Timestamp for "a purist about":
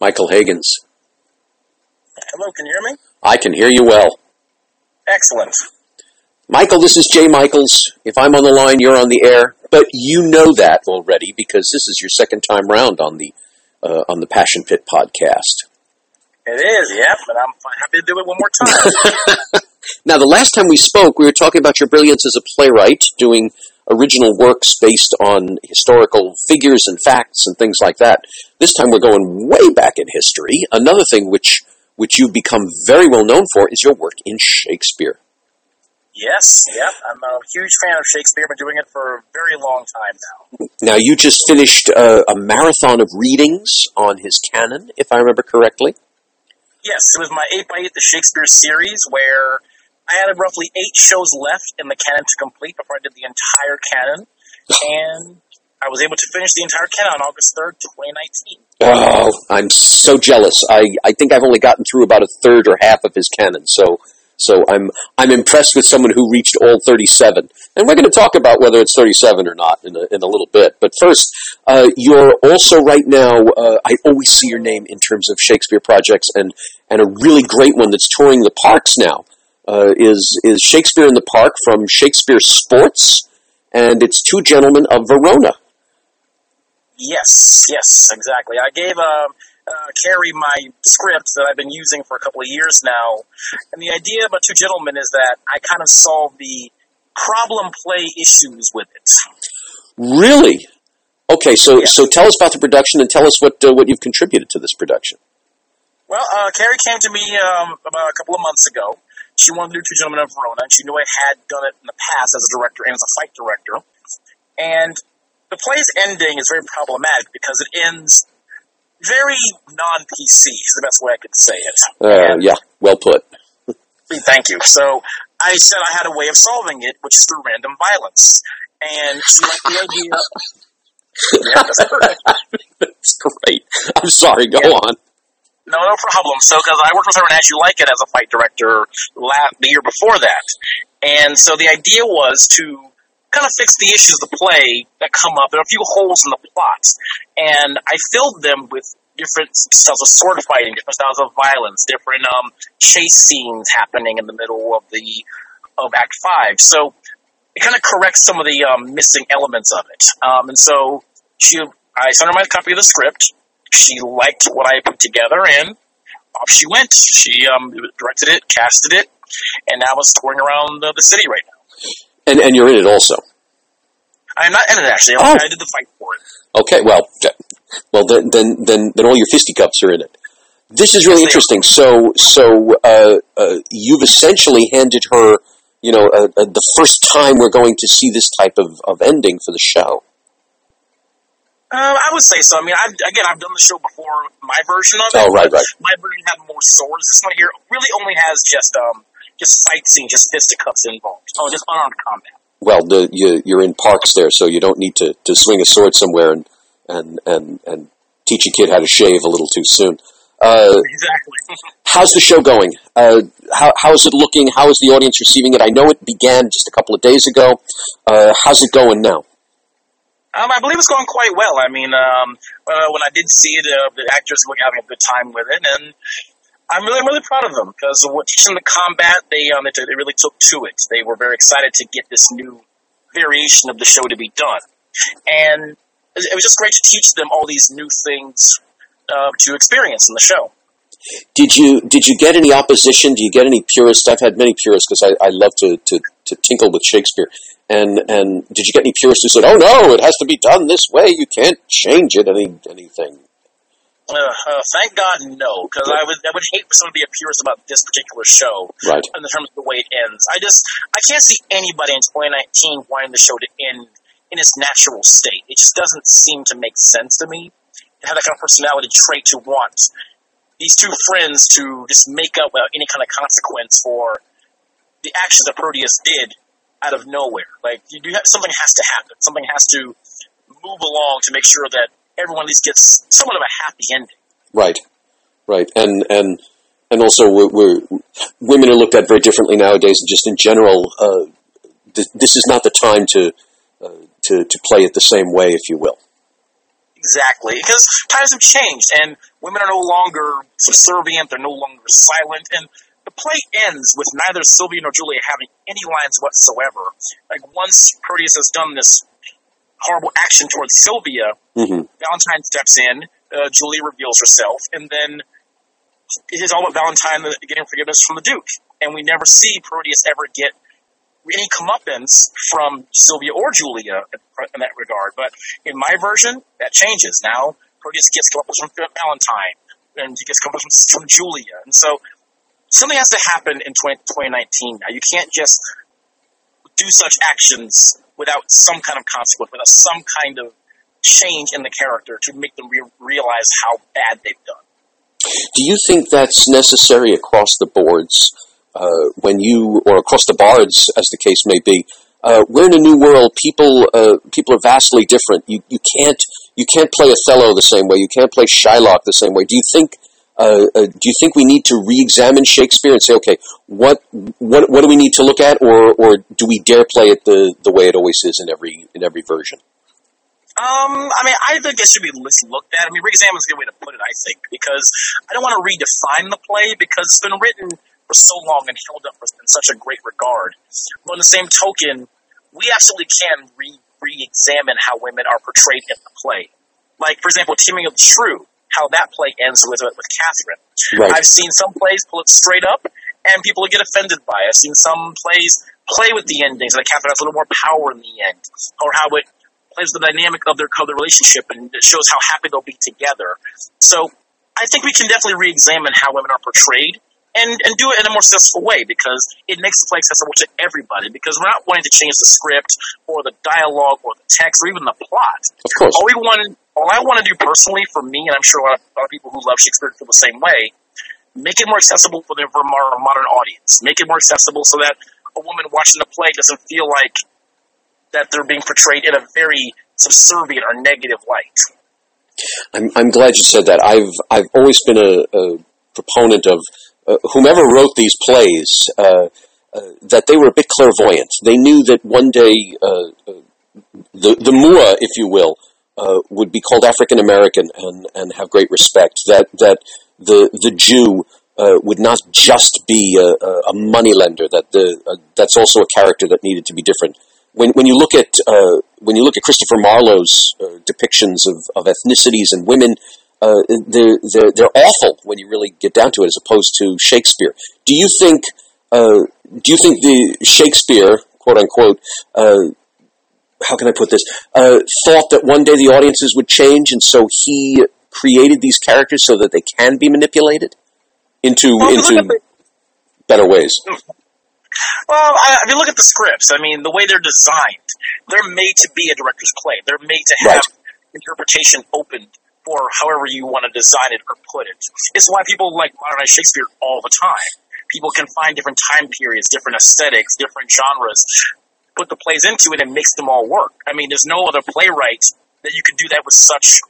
257.02-257.66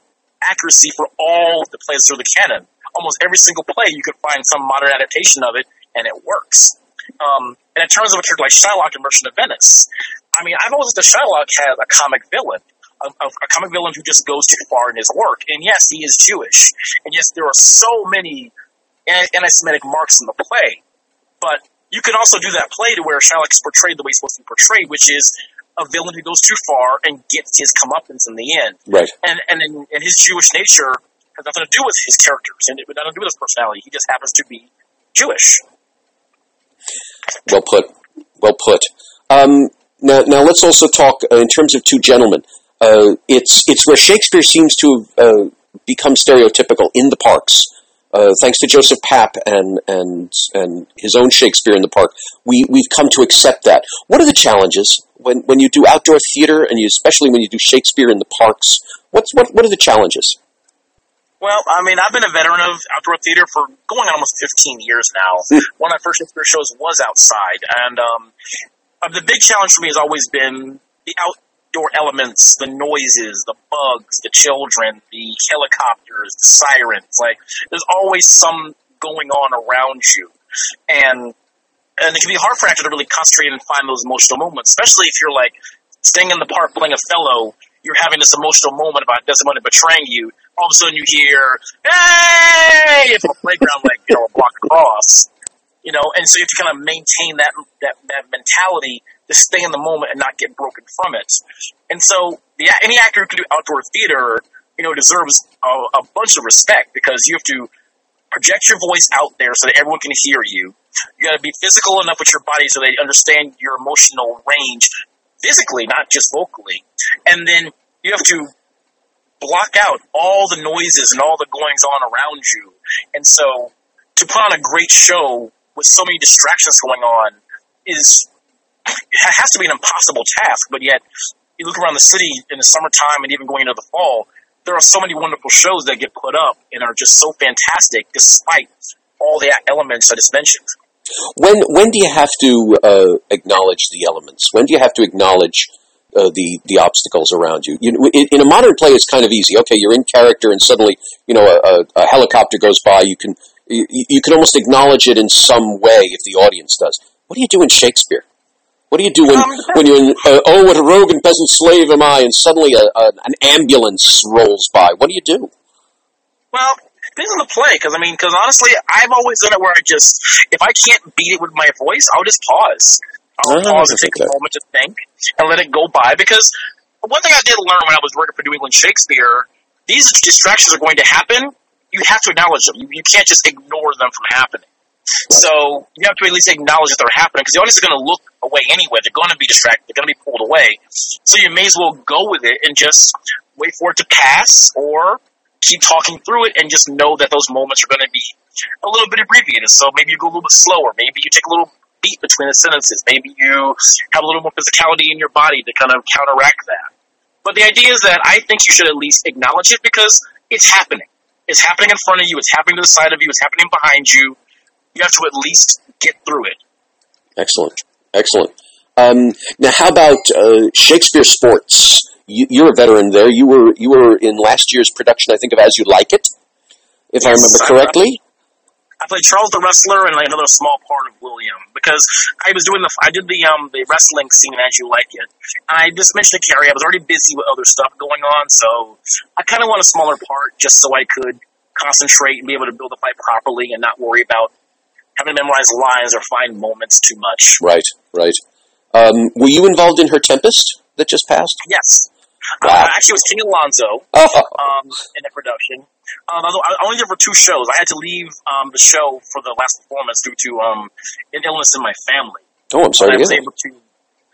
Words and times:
accuracy 0.42 0.90
for 0.96 1.08
all 1.18 1.64
the 1.70 1.78
plays 1.78 2.04
through 2.06 2.18
the 2.18 2.28
canon. 2.36 2.66
Almost 2.94 3.22
every 3.22 3.38
single 3.38 3.64
play, 3.64 3.88
you 3.88 4.02
could 4.02 4.16
find 4.20 4.44
some 4.44 4.62
modern 4.66 4.90
adaptation 4.90 5.44
of 5.44 5.54
it, 5.54 5.66
and 5.94 6.06
it 6.06 6.16
works. 6.24 6.76
Um, 7.22 7.56
and 7.76 7.84
in 7.84 7.88
terms 7.88 8.12
of 8.12 8.18
a 8.18 8.24
character 8.24 8.44
like 8.44 8.56
Shylock 8.56 8.96
in 8.96 9.02
Merchant 9.02 9.30
of 9.30 9.34
Venice, 9.36 9.88
I 10.34 10.44
mean, 10.44 10.56
I've 10.58 10.72
always 10.72 10.92
thought 10.92 11.06
Shylock 11.06 11.48
has 11.64 11.76
a 11.78 11.86
comic 11.86 12.26
villain, 12.32 12.60
a, 13.04 13.08
a, 13.08 13.26
a 13.28 13.48
comic 13.52 13.70
villain 13.70 13.92
who 13.94 14.02
just 14.02 14.26
goes 14.26 14.44
too 14.48 14.60
far 14.68 14.90
in 14.90 14.96
his 14.96 15.08
work. 15.14 15.44
And 15.48 15.62
yes, 15.62 15.88
he 15.88 16.02
is 16.02 16.16
Jewish, 16.18 16.72
and 17.04 17.14
yes, 17.14 17.30
there 17.36 17.44
are 17.46 17.54
so 17.54 18.04
many 18.08 18.50
anti-Semitic 19.06 19.84
marks 19.84 20.20
in 20.20 20.26
the 20.26 20.34
play. 20.34 20.82
But 21.40 21.68
you 21.90 22.02
can 22.02 22.14
also 22.18 22.38
do 22.38 22.50
that 22.52 22.68
play 22.74 22.94
to 22.96 23.02
where 23.02 23.18
Shylock 23.18 23.52
is 23.52 23.62
portrayed 23.62 23.98
the 23.98 24.02
way 24.02 24.10
he's 24.10 24.18
supposed 24.18 24.36
to 24.36 24.42
be 24.42 24.50
portrayed, 24.50 24.90
which 24.90 25.06
is 25.10 25.30
a 25.78 25.84
villain 25.86 26.14
who 26.16 26.22
goes 26.22 26.40
too 26.40 26.56
far 26.66 26.98
and 27.04 27.22
gets 27.28 27.58
his 27.58 27.70
comeuppance 27.76 28.26
in 28.26 28.34
the 28.34 28.48
end. 28.64 28.74
Right. 28.86 29.08
And 29.22 29.38
and, 29.48 29.62
in, 29.62 29.72
and 29.92 30.00
his 30.02 30.16
Jewish 30.18 30.50
nature 30.54 30.92
has 31.36 31.44
nothing 31.44 31.64
to 31.64 31.70
do 31.70 31.82
with 31.84 31.96
his 32.06 32.16
characters, 32.16 32.64
and 32.68 32.80
it 32.80 32.86
has 32.88 32.96
nothing 32.96 33.12
to 33.12 33.18
do 33.18 33.22
with 33.22 33.32
his 33.34 33.40
personality. 33.40 33.80
He 33.84 33.90
just 33.90 34.06
happens 34.08 34.32
to 34.40 34.44
be 34.48 34.68
Jewish. 35.14 35.60
Well 37.50 37.62
put. 37.62 37.84
Well 38.40 38.56
put. 38.64 38.82
Um, 39.30 39.68
now, 40.00 40.22
now 40.22 40.42
let's 40.42 40.62
also 40.64 40.88
talk 40.88 41.22
uh, 41.30 41.36
in 41.36 41.48
terms 41.48 41.74
of 41.74 41.84
two 41.84 41.98
gentlemen. 41.98 42.42
Uh, 42.80 43.16
it's 43.28 43.64
it's 43.66 43.86
where 43.86 43.96
Shakespeare 43.96 44.42
seems 44.42 44.74
to 44.76 45.06
have 45.18 45.28
uh, 45.28 45.50
become 45.86 46.14
stereotypical 46.14 46.90
in 46.94 47.08
the 47.10 47.16
parks. 47.16 47.64
Uh, 48.16 48.32
thanks 48.40 48.56
to 48.56 48.66
Joseph 48.66 48.96
Papp 49.04 49.36
and 49.44 49.78
and 49.86 50.32
and 50.54 50.86
his 50.96 51.14
own 51.14 51.28
Shakespeare 51.28 51.76
in 51.76 51.82
the 51.82 51.92
park, 51.92 52.16
we 52.46 52.64
we've 52.66 52.88
come 52.88 53.08
to 53.12 53.20
accept 53.20 53.64
that. 53.64 53.84
What 54.06 54.22
are 54.22 54.26
the 54.26 54.32
challenges 54.32 55.04
when 55.16 55.40
when 55.44 55.60
you 55.60 55.68
do 55.68 55.84
outdoor 55.86 56.16
theater 56.32 56.64
and 56.64 56.80
you 56.80 56.86
especially 56.86 57.28
when 57.28 57.42
you 57.42 57.48
do 57.48 57.58
Shakespeare 57.60 58.08
in 58.08 58.18
the 58.18 58.30
parks? 58.40 58.80
What's 59.10 59.34
what 59.34 59.52
what 59.52 59.66
are 59.66 59.68
the 59.68 59.76
challenges? 59.76 60.38
Well, 61.44 61.60
I 61.68 61.84
mean, 61.84 62.00
I've 62.00 62.12
been 62.16 62.24
a 62.24 62.32
veteran 62.32 62.64
of 62.64 62.80
outdoor 62.96 63.20
theater 63.20 63.44
for 63.52 63.68
going 63.68 64.08
on 64.08 64.16
almost 64.16 64.40
15 64.40 64.80
years 64.80 65.04
now. 65.12 65.60
One 65.76 65.92
of 65.92 66.00
my 66.00 66.02
first 66.02 66.16
Shakespeare 66.16 66.48
shows 66.48 66.72
was 66.80 66.96
outside, 67.04 67.60
and 67.84 68.00
um, 68.00 68.32
uh, 69.04 69.12
the 69.12 69.20
big 69.20 69.44
challenge 69.44 69.76
for 69.76 69.82
me 69.84 69.92
has 69.92 70.00
always 70.00 70.24
been 70.32 70.80
the 71.04 71.14
outdoor 71.66 71.90
elements, 71.98 72.56
the 72.56 72.66
noises, 72.66 73.44
the 73.46 73.54
bugs, 73.70 74.20
the 74.22 74.30
children, 74.32 75.02
the 75.12 75.26
helicopters, 75.50 76.34
the 76.38 76.46
sirens. 76.46 77.16
Like, 77.20 77.38
there's 77.70 77.84
always 77.88 78.26
some 78.26 78.74
going 79.00 79.28
on 79.30 79.52
around 79.52 80.02
you, 80.16 80.30
and 80.88 81.34
and 81.96 82.10
it 82.12 82.20
can 82.20 82.28
be 82.28 82.36
hard 82.36 82.56
for 82.60 82.66
an 82.66 82.72
actor 82.72 82.84
to 82.84 82.92
really 82.92 83.08
concentrate 83.08 83.52
and 83.52 83.60
find 83.64 83.88
those 83.88 84.04
emotional 84.04 84.36
moments, 84.36 84.70
especially 84.70 85.08
if 85.08 85.16
you're 85.20 85.32
like 85.32 85.52
staying 86.04 86.30
in 86.30 86.38
the 86.38 86.46
park 86.46 86.74
playing 86.74 86.92
Othello. 86.92 87.56
you're 87.82 87.96
having 88.02 88.18
this 88.20 88.34
emotional 88.36 88.76
moment 88.76 89.04
about 89.04 89.24
Desdemona 89.26 89.60
betraying 89.62 90.04
you. 90.06 90.30
All 90.58 90.66
of 90.66 90.72
a 90.72 90.76
sudden, 90.76 90.96
you 90.96 91.04
hear 91.06 91.60
"Hey!" 91.84 93.16
from 93.20 93.36
a 93.36 93.40
playground, 93.40 93.84
like 93.84 94.00
you 94.08 94.16
know, 94.16 94.24
a 94.26 94.32
block 94.32 94.52
across. 94.64 95.28
You 95.86 95.94
know, 95.94 96.02
and 96.18 96.26
so 96.26 96.42
you 96.42 96.42
have 96.42 96.50
to 96.50 96.58
kind 96.58 96.72
of 96.74 96.78
maintain 96.82 97.38
that 97.38 97.54
that 97.78 97.94
that 98.10 98.26
mentality 98.34 99.06
to 99.30 99.34
stay 99.34 99.62
in 99.62 99.70
the 99.70 99.78
moment 99.78 100.10
and 100.10 100.18
not 100.18 100.34
get 100.34 100.58
broken 100.58 100.82
from 100.90 101.14
it. 101.14 101.30
And 101.90 102.02
so, 102.02 102.42
the, 102.58 102.66
any 102.82 102.98
actor 102.98 103.22
who 103.22 103.30
can 103.30 103.38
do 103.38 103.46
outdoor 103.54 103.86
theater, 103.94 104.42
you 104.78 104.82
know, 104.82 104.94
deserves 104.94 105.46
a, 105.62 105.98
a 105.98 106.02
bunch 106.10 106.34
of 106.38 106.42
respect 106.42 106.90
because 106.90 107.22
you 107.30 107.38
have 107.38 107.46
to 107.54 107.70
project 108.30 108.68
your 108.68 108.78
voice 108.82 109.08
out 109.14 109.38
there 109.38 109.54
so 109.54 109.70
that 109.70 109.78
everyone 109.78 110.02
can 110.02 110.12
hear 110.26 110.42
you. 110.44 110.74
You 111.18 111.22
got 111.22 111.38
to 111.38 111.42
be 111.42 111.52
physical 111.60 112.02
enough 112.02 112.18
with 112.18 112.34
your 112.34 112.42
body 112.42 112.66
so 112.68 112.80
they 112.80 112.98
understand 112.98 113.54
your 113.62 113.78
emotional 113.78 114.42
range 114.42 114.90
physically, 115.42 115.86
not 115.86 116.10
just 116.10 116.34
vocally. 116.34 116.82
And 117.24 117.46
then 117.46 117.70
you 118.02 118.12
have 118.12 118.26
to 118.34 118.48
block 119.40 119.76
out 119.86 120.00
all 120.14 120.48
the 120.48 120.60
noises 120.62 121.12
and 121.12 121.20
all 121.20 121.36
the 121.38 121.46
goings 121.46 121.84
on 121.84 122.00
around 122.02 122.42
you. 122.42 122.72
And 123.14 123.26
so 123.26 123.72
to 124.16 124.26
put 124.26 124.36
on 124.36 124.52
a 124.52 124.60
great 124.60 124.90
show 124.90 125.52
with 125.76 125.86
so 125.86 126.04
many 126.04 126.18
distractions 126.18 126.80
going 126.80 127.00
on 127.00 127.32
is 127.86 128.28
it 128.86 129.34
has 129.36 129.50
to 129.52 129.58
be 129.58 129.66
an 129.66 129.72
impossible 129.72 130.24
task, 130.42 130.68
but 130.70 130.82
yet 130.82 131.02
you 131.58 131.66
look 131.66 131.78
around 131.78 131.94
the 131.94 132.04
city 132.04 132.30
in 132.50 132.58
the 132.58 132.64
summertime 132.64 133.22
and 133.22 133.32
even 133.32 133.46
going 133.46 133.62
into 133.62 133.74
the 133.76 133.86
fall, 133.92 134.28
there 134.64 134.74
are 134.74 134.82
so 134.82 135.00
many 135.00 135.14
wonderful 135.14 135.50
shows 135.50 135.84
that 135.86 135.96
get 136.00 136.12
put 136.12 136.34
up 136.34 136.58
and 136.72 136.82
are 136.82 136.94
just 136.96 137.16
so 137.16 137.32
fantastic 137.38 138.10
despite 138.12 138.68
all 139.20 139.38
the 139.38 139.54
elements 139.68 140.10
I 140.10 140.16
just 140.16 140.32
mentioned. 140.32 140.66
When 141.38 141.62
when 141.68 141.90
do 141.90 141.98
you 142.02 142.10
have 142.12 142.28
to 142.40 142.76
uh, 142.82 143.14
acknowledge 143.30 143.88
the 143.92 144.04
elements? 144.08 144.50
When 144.52 144.66
do 144.66 144.74
you 144.74 144.80
have 144.80 144.92
to 144.94 145.02
acknowledge 145.02 145.68
uh, 146.16 146.30
the 146.34 146.58
the 146.64 146.78
obstacles 146.78 147.30
around 147.32 147.62
you? 147.66 147.78
you 147.80 147.92
know, 147.92 148.10
in, 148.12 148.26
in, 148.32 148.40
a 148.40 148.44
modern 148.44 148.74
play, 148.76 148.90
it's 148.90 149.06
kind 149.06 149.24
of 149.24 149.30
easy. 149.30 149.56
Okay, 149.58 149.76
you're 149.78 149.94
in 149.94 150.02
character, 150.02 150.50
and 150.50 150.60
suddenly 150.60 150.98
you 151.28 151.34
know 151.34 151.46
a, 151.46 151.86
a 151.94 152.06
helicopter 152.08 152.58
goes 152.58 152.80
by. 152.84 153.02
You 153.02 153.16
can 153.16 153.36
you, 153.68 153.86
you, 153.90 154.20
can 154.22 154.34
almost 154.34 154.56
acknowledge 154.56 155.08
it 155.08 155.18
in 155.18 155.28
some 155.28 155.80
way 155.80 156.00
if 156.06 156.20
the 156.24 156.38
audience 156.38 156.76
does. 156.76 156.98
What 157.26 157.34
do 157.34 157.40
you 157.40 157.48
do 157.50 157.62
in 157.62 157.68
Shakespeare? 157.68 158.24
What 158.88 158.98
do 158.98 159.04
you 159.04 159.10
do 159.12 159.26
when, 159.26 159.36
um, 159.36 159.50
when 159.74 159.86
you're 159.86 159.98
in, 159.98 160.10
uh, 160.24 160.40
oh, 160.46 160.64
what 160.64 160.76
a 160.76 160.82
rogue 160.82 161.10
and 161.10 161.22
peasant 161.22 161.50
slave 161.50 161.90
am 161.90 162.02
I, 162.02 162.20
and 162.20 162.32
suddenly 162.32 162.70
a, 162.74 162.86
a, 162.94 163.12
an 163.26 163.34
ambulance 163.42 164.22
rolls 164.30 164.70
by? 164.72 164.90
What 164.96 165.10
do 165.10 165.14
you 165.14 165.22
do? 165.24 165.50
Well, 166.52 166.70
depends 167.10 167.32
on 167.34 167.42
the 167.42 167.50
play, 167.50 167.74
because 167.74 167.94
I 167.94 167.98
mean, 167.98 168.14
because 168.14 168.32
honestly, 168.32 168.70
I've 168.86 169.10
always 169.10 169.40
done 169.42 169.52
it 169.52 169.60
where 169.60 169.74
I 169.74 169.82
just, 169.84 170.22
if 170.52 170.62
I 170.62 170.70
can't 170.70 171.02
beat 171.16 171.34
it 171.34 171.40
with 171.40 171.50
my 171.52 171.66
voice, 171.76 172.06
I'll 172.14 172.24
just 172.24 172.40
pause. 172.46 173.00
I'll 173.42 173.58
oh, 173.58 173.72
pause 173.74 173.90
and 173.90 173.98
take 173.98 174.14
a 174.22 174.30
moment 174.30 174.52
to 174.54 174.62
think 174.70 174.96
and 175.38 175.48
let 175.50 175.58
it 175.58 175.70
go 175.70 175.88
by. 175.88 176.14
Because 176.16 176.48
one 177.02 177.20
thing 177.22 177.34
I 177.34 177.42
did 177.44 177.58
learn 177.58 177.82
when 177.84 177.94
I 177.94 178.02
was 178.02 178.14
working 178.16 178.38
for 178.38 178.42
New 178.46 178.54
England 178.54 178.72
Shakespeare, 178.72 179.50
these 179.86 180.08
distractions 180.22 180.76
are 180.76 180.80
going 180.80 180.96
to 180.96 181.06
happen. 181.06 181.50
You 181.92 182.02
have 182.06 182.20
to 182.22 182.30
acknowledge 182.30 182.66
them. 182.66 182.76
You, 182.76 182.88
you 182.90 183.02
can't 183.02 183.26
just 183.26 183.46
ignore 183.46 183.92
them 183.98 184.10
from 184.10 184.26
happening. 184.30 184.68
So 185.30 185.86
you 185.94 186.04
have 186.10 186.18
to 186.18 186.26
at 186.26 186.34
least 186.34 186.50
acknowledge 186.50 186.90
that 186.90 186.98
they're 186.98 187.14
happening 187.14 187.46
because 187.46 187.54
the 187.54 187.62
audience 187.62 187.78
is 187.78 187.84
going 187.86 187.94
to 187.94 188.02
look 188.02 188.22
away 188.42 188.62
anyway. 188.74 188.98
They're 189.06 189.14
going 189.14 189.30
to 189.30 189.38
be 189.38 189.46
distracted. 189.46 189.86
They're 189.86 190.02
going 190.02 190.10
to 190.10 190.14
be 190.18 190.22
pulled 190.22 190.42
away. 190.42 190.82
So 190.90 191.38
you 191.38 191.54
may 191.54 191.66
as 191.70 191.78
well 191.78 191.94
go 191.94 192.26
with 192.26 192.42
it 192.42 192.58
and 192.66 192.74
just 192.74 193.14
wait 193.54 193.78
for 193.78 193.94
it 193.94 194.02
to 194.02 194.06
pass 194.10 194.74
or 194.74 195.22
keep 195.62 195.80
talking 195.80 196.18
through 196.26 196.50
it 196.50 196.58
and 196.58 196.66
just 196.70 196.90
know 196.90 197.14
that 197.22 197.30
those 197.30 197.46
moments 197.50 197.86
are 197.86 197.90
going 197.90 198.02
to 198.02 198.10
be 198.10 198.22
a 198.82 198.90
little 198.90 199.06
bit 199.06 199.22
abbreviated. 199.22 199.70
So 199.70 199.94
maybe 199.94 200.10
you 200.10 200.18
go 200.18 200.26
a 200.26 200.34
little 200.34 200.46
bit 200.46 200.54
slower. 200.54 200.90
Maybe 200.98 201.22
you 201.22 201.30
take 201.30 201.46
a 201.46 201.52
little 201.54 201.70
beat 202.02 202.18
between 202.18 202.50
the 202.50 202.58
sentences. 202.58 203.02
Maybe 203.06 203.30
you 203.30 203.74
have 204.14 204.22
a 204.22 204.26
little 204.26 204.42
more 204.42 204.54
physicality 204.58 205.06
in 205.14 205.22
your 205.22 205.30
body 205.30 205.62
to 205.62 205.72
kind 205.78 205.94
of 205.94 206.02
counteract 206.06 206.66
that. 206.66 206.90
But 207.46 207.54
the 207.54 207.62
idea 207.62 207.94
is 207.94 208.02
that 208.02 208.18
I 208.26 208.42
think 208.42 208.66
you 208.66 208.74
should 208.74 208.90
at 208.90 208.98
least 208.98 209.26
acknowledge 209.26 209.70
it 209.70 209.82
because 209.82 210.18
it's 210.50 210.66
happening. 210.66 211.06
It's 211.48 211.62
happening 211.62 211.90
in 211.90 211.96
front 212.04 212.20
of 212.20 212.26
you. 212.28 212.38
It's 212.38 212.50
happening 212.50 212.76
to 212.76 212.82
the 212.82 212.90
side 212.90 213.12
of 213.12 213.18
you. 213.20 213.28
It's 213.30 213.40
happening 213.40 213.70
behind 213.70 214.10
you 214.10 214.36
you 214.96 215.02
have 215.02 215.12
to 215.12 215.22
at 215.26 215.34
least 215.44 215.82
get 216.00 216.14
through 216.24 216.46
it. 216.46 216.56
Excellent, 217.36 217.82
excellent. 218.14 218.50
Um, 218.96 219.32
now, 219.58 219.70
how 219.74 219.88
about 219.88 220.24
uh, 220.34 220.70
Shakespeare 220.74 221.24
Sports? 221.24 222.02
You, 222.26 222.64
are 222.64 222.70
a 222.70 222.74
veteran 222.74 223.10
there. 223.10 223.30
You 223.30 223.46
were 223.46 223.72
you 223.76 223.90
were 223.90 224.16
in 224.16 224.36
last 224.36 224.74
year's 224.74 224.90
production, 224.90 225.32
I 225.32 225.36
think, 225.36 225.52
of 225.52 225.60
As 225.60 225.76
You 225.78 225.84
Like 225.86 226.12
It, 226.12 226.26
if 227.12 227.22
yes, 227.22 227.26
I 227.26 227.30
remember 227.30 227.58
correctly. 227.84 228.20
I, 228.96 229.04
played 229.06 229.22
Charles 229.22 229.52
the 229.52 229.60
wrestler 229.60 230.08
and 230.08 230.16
like 230.16 230.26
another 230.26 230.48
small 230.48 230.80
part 230.88 231.12
of 231.12 231.14
William 231.20 231.60
because 231.76 232.00
I 232.44 232.52
was 232.56 232.64
doing 232.64 232.80
the 232.80 232.90
I 233.02 233.12
did 233.12 233.28
the 233.28 233.40
um 233.46 233.68
the 233.72 233.84
wrestling 233.88 234.32
scene 234.32 234.56
As 234.56 234.78
You 234.80 234.88
Like 234.88 235.12
It. 235.12 235.28
I 235.68 235.92
just 235.92 236.16
mentioned 236.16 236.40
to 236.40 236.44
Carrie 236.48 236.68
I 236.68 236.74
was 236.74 236.82
already 236.82 237.04
busy 237.04 237.36
with 237.36 237.46
other 237.50 237.64
stuff 237.64 237.92
going 238.00 238.24
on, 238.24 238.48
so 238.48 238.98
I 239.36 239.44
kind 239.44 239.62
of 239.62 239.68
want 239.68 239.84
a 239.84 239.88
smaller 239.88 240.16
part 240.16 240.56
just 240.56 240.80
so 240.80 240.90
I 240.96 241.04
could 241.04 241.38
concentrate 241.76 242.40
and 242.40 242.46
be 242.48 242.56
able 242.56 242.66
to 242.66 242.76
build 242.76 242.90
the 242.90 243.00
fight 243.00 243.16
properly 243.20 243.72
and 243.76 243.80
not 243.80 244.00
worry 244.00 244.24
about 244.24 244.52
having 245.20 245.36
to 245.36 245.42
memorize 245.42 245.68
lines 245.72 246.14
or 246.14 246.20
find 246.28 246.60
moments 246.60 247.00
too 247.00 247.16
much. 247.16 247.60
Right, 247.60 247.84
right. 248.12 248.36
Um, 248.94 249.28
were 249.36 249.48
you 249.48 249.66
involved 249.66 250.00
in 250.00 250.08
her 250.08 250.18
Tempest 250.18 250.82
that 250.96 251.08
just 251.08 251.28
passed? 251.28 251.56
Yes. 251.68 252.08
Uh, 252.62 252.88
actually, 252.94 253.14
it 253.14 253.20
was 253.20 253.26
King 253.28 253.40
Alonso 253.44 253.88
oh. 254.14 254.42
um, 254.58 254.86
in 255.14 255.22
the 255.22 255.32
production. 255.32 255.86
Um, 256.30 256.42
I 256.42 256.84
only 256.84 256.98
did 256.98 257.06
for 257.08 257.16
two 257.16 257.34
shows. 257.34 257.66
I 257.68 257.78
had 257.78 257.88
to 257.88 257.98
leave 257.98 258.30
um, 258.46 258.70
the 258.72 258.78
show 258.78 259.20
for 259.32 259.42
the 259.42 259.54
last 259.58 259.82
performance 259.82 260.22
due 260.22 260.34
to 260.34 260.50
um, 260.60 260.88
an 261.34 261.42
illness 261.44 261.74
in 261.74 261.82
my 261.82 261.92
family. 262.06 262.42
Oh, 262.74 262.84
I'm 262.84 262.94
sorry. 262.94 263.14
I 263.14 263.18
was 263.18 263.32
able 263.32 263.52
to. 263.52 263.68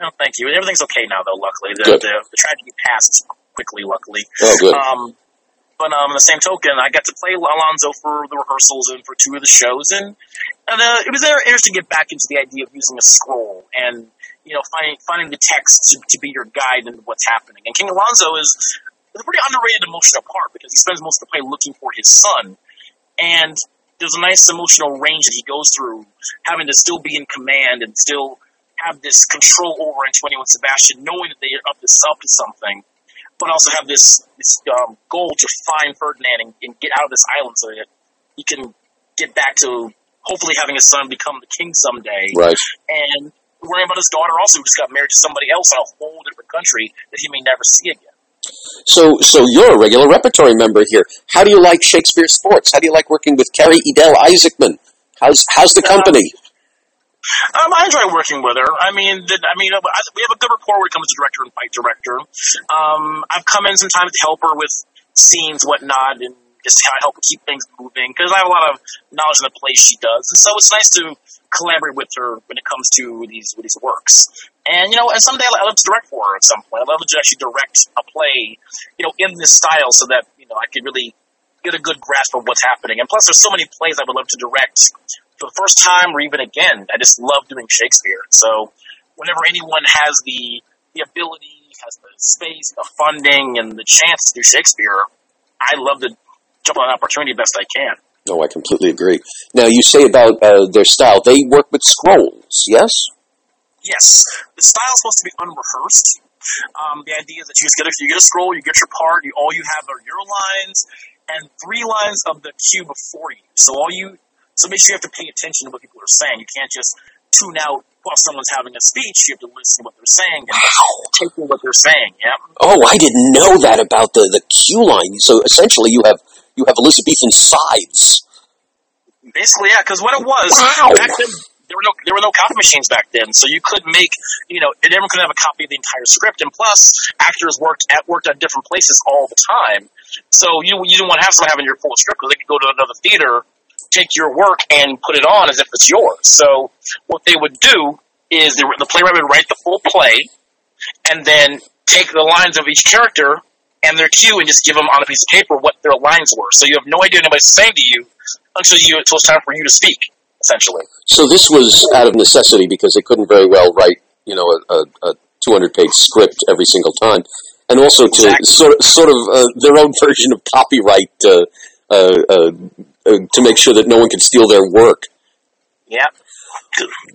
No, 0.01 0.11
thank 0.19 0.39
you. 0.39 0.49
Everything's 0.49 0.83
okay 0.83 1.07
now, 1.09 1.23
though. 1.23 1.39
Luckily, 1.39 1.73
the, 1.79 1.97
the, 1.97 2.15
the 2.27 2.39
tragedy 2.39 2.73
passed 2.89 3.27
quickly. 3.55 3.85
Luckily. 3.85 4.25
Oh, 4.43 4.57
good. 4.61 4.75
Um, 4.75 5.17
but 5.79 5.91
um, 5.93 6.15
the 6.15 6.23
same 6.23 6.39
token, 6.39 6.79
I 6.79 6.91
got 6.91 7.05
to 7.11 7.15
play 7.19 7.35
Alonso 7.35 7.91
for 7.99 8.23
the 8.31 8.39
rehearsals 8.39 8.89
and 8.95 9.03
for 9.05 9.17
two 9.19 9.35
of 9.35 9.43
the 9.43 9.51
shows, 9.51 9.91
and 9.91 10.15
and 10.69 10.79
uh, 10.79 10.99
it 11.03 11.11
was 11.11 11.27
interesting 11.27 11.75
to 11.75 11.83
get 11.83 11.89
back 11.89 12.07
into 12.15 12.23
the 12.31 12.39
idea 12.39 12.65
of 12.65 12.71
using 12.71 12.97
a 12.99 13.03
scroll 13.03 13.67
and 13.75 14.07
you 14.45 14.55
know 14.55 14.65
finding 14.71 14.97
finding 15.07 15.29
the 15.31 15.41
text 15.41 15.93
to, 15.93 16.01
to 16.01 16.19
be 16.19 16.33
your 16.35 16.45
guide 16.45 16.87
into 16.87 17.03
what's 17.05 17.27
happening. 17.27 17.63
And 17.67 17.75
King 17.75 17.91
Alonso 17.91 18.35
is, 18.37 18.49
is 19.15 19.21
a 19.21 19.25
pretty 19.25 19.43
underrated 19.49 19.83
emotional 19.87 20.23
part 20.23 20.53
because 20.53 20.73
he 20.73 20.79
spends 20.79 21.03
most 21.03 21.23
of 21.23 21.29
the 21.29 21.31
play 21.33 21.43
looking 21.43 21.75
for 21.75 21.91
his 21.95 22.09
son, 22.09 22.57
and 23.21 23.57
there's 23.99 24.15
a 24.19 24.23
nice 24.23 24.51
emotional 24.51 24.99
range 24.99 25.31
that 25.31 25.37
he 25.37 25.47
goes 25.47 25.71
through, 25.71 26.07
having 26.43 26.67
to 26.67 26.75
still 26.75 26.99
be 26.99 27.15
in 27.15 27.27
command 27.27 27.87
and 27.87 27.95
still 27.97 28.39
have 28.83 28.99
this 29.01 29.27
control 29.27 29.79
over 29.79 30.03
Antonio 30.03 30.43
and 30.43 30.51
Sebastian, 30.51 31.07
knowing 31.07 31.31
that 31.31 31.39
they 31.39 31.55
are 31.55 31.63
up 31.71 31.79
to 31.79 31.87
up 32.11 32.19
to 32.19 32.29
something 32.29 32.83
but 33.43 33.51
also 33.51 33.71
have 33.75 33.89
this 33.89 34.23
this 34.39 34.63
um, 34.71 34.97
goal 35.11 35.35
to 35.37 35.47
find 35.67 35.99
Ferdinand 35.99 36.39
and, 36.41 36.55
and, 36.63 36.79
get 36.79 36.93
out 36.95 37.05
of 37.05 37.11
this 37.11 37.25
island 37.39 37.59
so 37.59 37.69
that 37.75 37.87
he 38.37 38.45
can 38.45 38.73
get 39.17 39.35
back 39.35 39.57
to 39.57 39.91
hopefully 40.21 40.55
having 40.59 40.77
his 40.77 40.87
son 40.87 41.09
become 41.09 41.37
the 41.41 41.51
king 41.51 41.75
someday. 41.75 42.31
Right. 42.37 42.57
And 42.89 43.33
worrying 43.63 43.87
about 43.87 43.99
his 43.99 44.11
daughter 44.11 44.35
also 44.41 44.59
who 44.59 44.67
just 44.67 44.79
got 44.79 44.91
married 44.91 45.11
to 45.11 45.21
somebody 45.23 45.47
else 45.55 45.71
in 45.71 45.79
a 45.79 45.87
whole 45.99 46.23
different 46.27 46.51
country 46.51 46.91
that 47.11 47.19
he 47.19 47.31
may 47.31 47.43
never 47.47 47.63
see 47.63 47.95
again. 47.95 48.15
So, 48.91 49.23
so 49.23 49.47
you're 49.55 49.79
a 49.79 49.79
regular 49.79 50.11
repertory 50.11 50.55
member 50.55 50.83
here. 50.89 51.07
How 51.31 51.45
do 51.45 51.51
you 51.51 51.63
like 51.63 51.83
Shakespeare 51.83 52.27
Sports? 52.27 52.75
How 52.75 52.81
do 52.81 52.87
you 52.87 52.93
like 52.93 53.09
working 53.09 53.37
with 53.37 53.47
Carrie 53.55 53.79
Edel 53.87 54.19
Isaacman? 54.19 54.83
How's 55.23 55.47
how's 55.55 55.71
the 55.79 55.83
company? 55.83 56.35
Uh, 56.35 57.63
um, 57.63 57.71
I 57.71 57.87
enjoy 57.87 58.11
working 58.11 58.43
with 58.43 58.59
her. 58.59 58.67
I 58.83 58.91
mean, 58.91 59.23
the, 59.23 59.39
I 59.39 59.55
mean, 59.55 59.71
we 59.71 60.21
have 60.27 60.35
a 60.35 60.39
good 60.43 60.51
rapport 60.51 60.83
when 60.83 60.91
it 60.91 60.95
comes 60.95 61.07
to 61.07 61.15
director 61.15 61.47
and 61.47 61.55
fight 61.55 61.71
director. 61.71 62.19
Um, 62.67 63.23
I've 63.31 63.47
come 63.47 63.71
in 63.71 63.79
sometimes 63.79 64.11
to 64.11 64.21
help 64.27 64.43
her 64.43 64.59
with 64.59 64.75
scenes, 65.15 65.63
whatnot, 65.63 66.19
and 66.19 66.35
just 66.67 66.83
kind 66.83 66.99
of 66.99 67.15
help 67.15 67.17
keep 67.23 67.43
things 67.47 67.63
moving 67.79 68.11
because 68.11 68.35
I 68.35 68.43
have 68.43 68.51
a 68.51 68.55
lot 68.55 68.75
of 68.75 68.83
knowledge 69.15 69.39
in 69.43 69.47
the 69.51 69.55
plays 69.55 69.79
she 69.79 69.99
does, 70.03 70.27
and 70.35 70.39
so 70.39 70.51
it's 70.59 70.71
nice 70.75 70.91
to 70.99 71.15
collaborate 71.53 71.95
with 71.95 72.09
her 72.17 72.41
when 72.49 72.57
it 72.57 72.65
comes 72.65 72.89
to 72.97 73.27
these 73.29 73.55
these 73.61 73.77
works. 73.83 74.29
And 74.67 74.91
you 74.91 74.97
know, 74.97 75.11
and 75.11 75.21
someday 75.23 75.45
I'd 75.45 75.65
love 75.65 75.77
to 75.77 75.87
direct 75.87 76.09
for 76.09 76.25
her 76.25 76.37
at 76.37 76.45
some 76.45 76.63
point. 76.69 76.83
I'd 76.83 76.91
love 76.91 77.01
to 77.01 77.17
actually 77.19 77.45
direct 77.45 77.93
a 77.97 78.03
play, 78.03 78.59
you 78.99 79.05
know, 79.05 79.13
in 79.19 79.37
this 79.39 79.53
style, 79.53 79.93
so 79.93 80.07
that 80.09 80.25
you 80.39 80.47
know 80.47 80.57
I 80.57 80.67
could 80.73 80.85
really 80.85 81.15
get 81.63 81.75
a 81.75 81.83
good 81.83 82.01
grasp 82.01 82.35
of 82.35 82.43
what's 82.47 82.63
happening. 82.63 82.99
And 82.99 83.09
plus, 83.09 83.27
there's 83.27 83.39
so 83.39 83.51
many 83.51 83.67
plays 83.71 83.99
I 83.99 84.05
would 84.07 84.17
love 84.17 84.27
to 84.35 84.39
direct 84.41 84.91
for 85.39 85.47
the 85.51 85.55
first 85.55 85.79
time 85.79 86.15
or 86.15 86.21
even 86.21 86.41
again. 86.41 86.87
I 86.91 86.99
just 86.99 87.21
love 87.21 87.47
doing 87.49 87.67
Shakespeare. 87.71 88.23
So 88.31 88.73
whenever 89.17 89.41
anyone 89.49 89.85
has 89.87 90.15
the 90.25 90.63
the 90.95 91.03
ability, 91.03 91.73
has 91.85 91.97
the 91.99 92.13
space, 92.17 92.73
the 92.77 92.87
funding, 92.99 93.59
and 93.59 93.73
the 93.73 93.85
chance 93.87 94.31
to 94.31 94.39
do 94.39 94.43
Shakespeare, 94.43 95.09
I 95.61 95.79
love 95.79 96.01
to 96.03 96.11
jump 96.65 96.79
on 96.79 96.89
an 96.89 96.95
opportunity 96.95 97.33
best 97.33 97.57
I 97.59 97.65
can. 97.65 97.97
No, 98.29 98.43
I 98.43 98.47
completely 98.47 98.91
agree. 98.91 99.19
Now, 99.55 99.67
you 99.67 99.83
say 99.83 100.05
about 100.05 100.43
uh, 100.43 100.67
their 100.71 100.85
style, 100.85 101.21
they 101.23 101.43
work 101.49 101.71
with 101.73 101.83
scrolls, 101.83 102.65
yes? 102.69 102.91
Yes. 103.83 104.23
The 104.55 104.63
style 104.63 104.95
is 104.95 104.99
supposed 105.03 105.19
to 105.23 105.27
be 105.27 105.35
unrehearsed. 105.43 106.23
Um, 106.79 107.03
the 107.07 107.15
idea 107.19 107.43
is 107.43 107.51
that 107.51 107.59
you 107.59 107.67
just 107.67 107.79
get 107.79 107.87
a, 107.87 107.93
you 107.99 108.09
get 108.09 108.19
a 108.19 108.23
scroll, 108.23 108.55
you 108.55 108.63
get 108.63 108.79
your 108.79 108.91
part, 108.91 109.27
you, 109.27 109.33
all 109.35 109.51
you 109.55 109.63
have 109.79 109.87
are 109.91 110.03
your 110.07 110.23
lines 110.23 110.87
and 111.31 111.51
three 111.63 111.83
lines 111.83 112.23
of 112.27 112.43
the 112.43 112.51
cue 112.59 112.83
before 112.83 113.31
you. 113.31 113.47
So 113.55 113.75
all 113.75 113.91
you 113.91 114.19
so 114.55 114.69
make 114.69 114.79
sure 114.85 114.95
you 114.95 115.01
have 115.01 115.07
to 115.09 115.15
pay 115.17 115.27
attention 115.27 115.67
to 115.67 115.71
what 115.73 115.81
people 115.81 115.99
are 116.03 116.13
saying. 116.13 116.39
You 116.39 116.51
can't 116.51 116.71
just 116.71 116.93
tune 117.33 117.57
out 117.57 117.89
while 118.05 118.19
someone's 118.21 118.53
having 118.53 118.77
a 118.77 118.83
speech. 118.83 119.27
You 119.27 119.35
have 119.35 119.45
to 119.49 119.51
listen 119.55 119.83
to 119.83 119.85
what 119.89 119.95
they're 119.97 120.13
saying 120.13 120.45
and 120.45 120.59
take 121.17 121.33
in 121.39 121.49
what 121.49 121.61
they're 121.65 121.73
saying. 121.73 122.13
Yeah. 122.21 122.37
Oh, 122.61 122.79
I 122.85 122.99
didn't 122.99 123.33
know 123.33 123.57
that 123.65 123.81
about 123.81 124.13
the 124.13 124.29
the 124.29 124.43
cue 124.53 124.85
line. 124.85 125.19
So 125.19 125.41
essentially, 125.43 125.91
you 125.91 126.03
have 126.05 126.21
you 126.57 126.65
have 126.67 126.77
Elizabethan 126.79 127.31
sides. 127.31 128.27
Basically, 129.35 129.71
yeah. 129.71 129.81
Because 129.83 130.03
what 130.03 130.19
it 130.19 130.25
was 130.27 130.51
Wow. 130.53 130.93
back 130.95 131.09
then, 131.17 131.31
there 131.69 131.77
were 131.79 131.87
no 131.87 131.95
there 132.05 132.15
were 132.15 132.21
no 132.21 132.33
copy 132.35 132.55
machines 132.59 132.89
back 132.89 133.09
then, 133.13 133.33
so 133.33 133.47
you 133.49 133.61
could 133.63 133.87
make 133.87 134.11
you 134.49 134.61
know 134.61 134.69
everyone 134.83 135.09
could 135.09 135.23
have 135.23 135.31
a 135.33 135.39
copy 135.41 135.65
of 135.65 135.71
the 135.71 135.79
entire 135.79 136.05
script, 136.05 136.43
and 136.43 136.53
plus 136.53 136.93
actors 137.21 137.57
worked 137.61 137.87
at 137.91 138.07
worked 138.09 138.27
at 138.29 138.39
different 138.39 138.67
places 138.67 139.01
all 139.07 139.29
the 139.29 139.39
time. 139.39 139.89
So 140.31 140.49
you 140.65 140.77
you 140.85 140.97
didn't 140.99 141.09
want 141.09 141.21
to 141.21 141.25
have 141.25 141.33
someone 141.33 141.51
having 141.51 141.65
your 141.65 141.77
full 141.77 141.97
script 141.97 142.21
because 142.21 142.35
they 142.35 142.41
could 142.43 142.51
go 142.51 142.59
to 142.61 142.69
another 142.77 142.93
theater, 143.01 143.47
take 143.91 144.13
your 144.17 144.37
work, 144.37 144.61
and 144.69 145.01
put 145.01 145.17
it 145.17 145.25
on 145.25 145.49
as 145.49 145.59
if 145.61 145.69
it's 145.73 145.89
yours. 145.89 146.21
So 146.29 146.71
what 147.07 147.25
they 147.25 147.37
would 147.39 147.57
do 147.61 147.97
is 148.29 148.57
the, 148.57 148.69
the 148.79 148.87
playwright 148.87 149.15
would 149.15 149.31
write 149.31 149.49
the 149.49 149.57
full 149.63 149.81
play, 149.81 150.29
and 151.11 151.25
then 151.25 151.61
take 151.87 152.13
the 152.13 152.21
lines 152.21 152.59
of 152.59 152.67
each 152.69 152.85
character 152.85 153.41
and 153.83 153.99
their 153.99 154.09
cue 154.09 154.39
and 154.39 154.47
just 154.47 154.65
give 154.65 154.77
them 154.77 154.87
on 154.87 155.03
a 155.03 155.07
piece 155.07 155.23
of 155.23 155.31
paper 155.31 155.57
what 155.57 155.75
their 155.83 155.99
lines 156.01 156.35
were. 156.37 156.49
So 156.53 156.67
you 156.67 156.77
have 156.79 156.87
no 156.87 157.03
idea 157.03 157.19
what 157.19 157.27
anybody's 157.27 157.51
saying 157.51 157.73
to 157.75 157.85
you 157.85 158.07
until 158.57 158.79
you 158.79 158.99
until 158.99 159.17
it's 159.17 159.27
time 159.27 159.41
for 159.45 159.55
you 159.55 159.65
to 159.65 159.71
speak, 159.71 159.99
essentially. 160.41 160.85
So 161.07 161.27
this 161.27 161.51
was 161.51 161.87
out 161.95 162.07
of 162.07 162.15
necessity 162.15 162.67
because 162.69 162.93
they 162.95 163.03
couldn't 163.03 163.29
very 163.29 163.47
well 163.47 163.73
write, 163.75 163.99
you 164.25 164.35
know, 164.35 164.47
a, 164.47 164.75
a, 164.75 165.11
a 165.11 165.15
200 165.45 165.75
page 165.75 165.91
script 165.91 166.37
every 166.49 166.65
single 166.65 166.93
time, 166.93 167.23
and 167.69 167.81
also 167.81 168.07
to 168.07 168.23
Exactly. 168.23 168.47
sort 168.47 168.83
sort 168.83 169.09
of 169.09 169.19
uh, 169.33 169.47
their 169.59 169.77
own 169.79 169.93
version 169.99 170.33
of 170.33 170.43
copyright 170.55 171.11
uh, 171.27 171.45
uh, 171.91 172.23
uh, 172.29 172.51
uh, 173.07 173.19
to 173.33 173.43
make 173.43 173.59
sure 173.59 173.75
that 173.75 173.87
no 173.87 173.99
one 173.99 174.09
could 174.09 174.23
steal 174.23 174.47
their 174.47 174.65
work. 174.65 175.05
Yeah. 175.89 176.07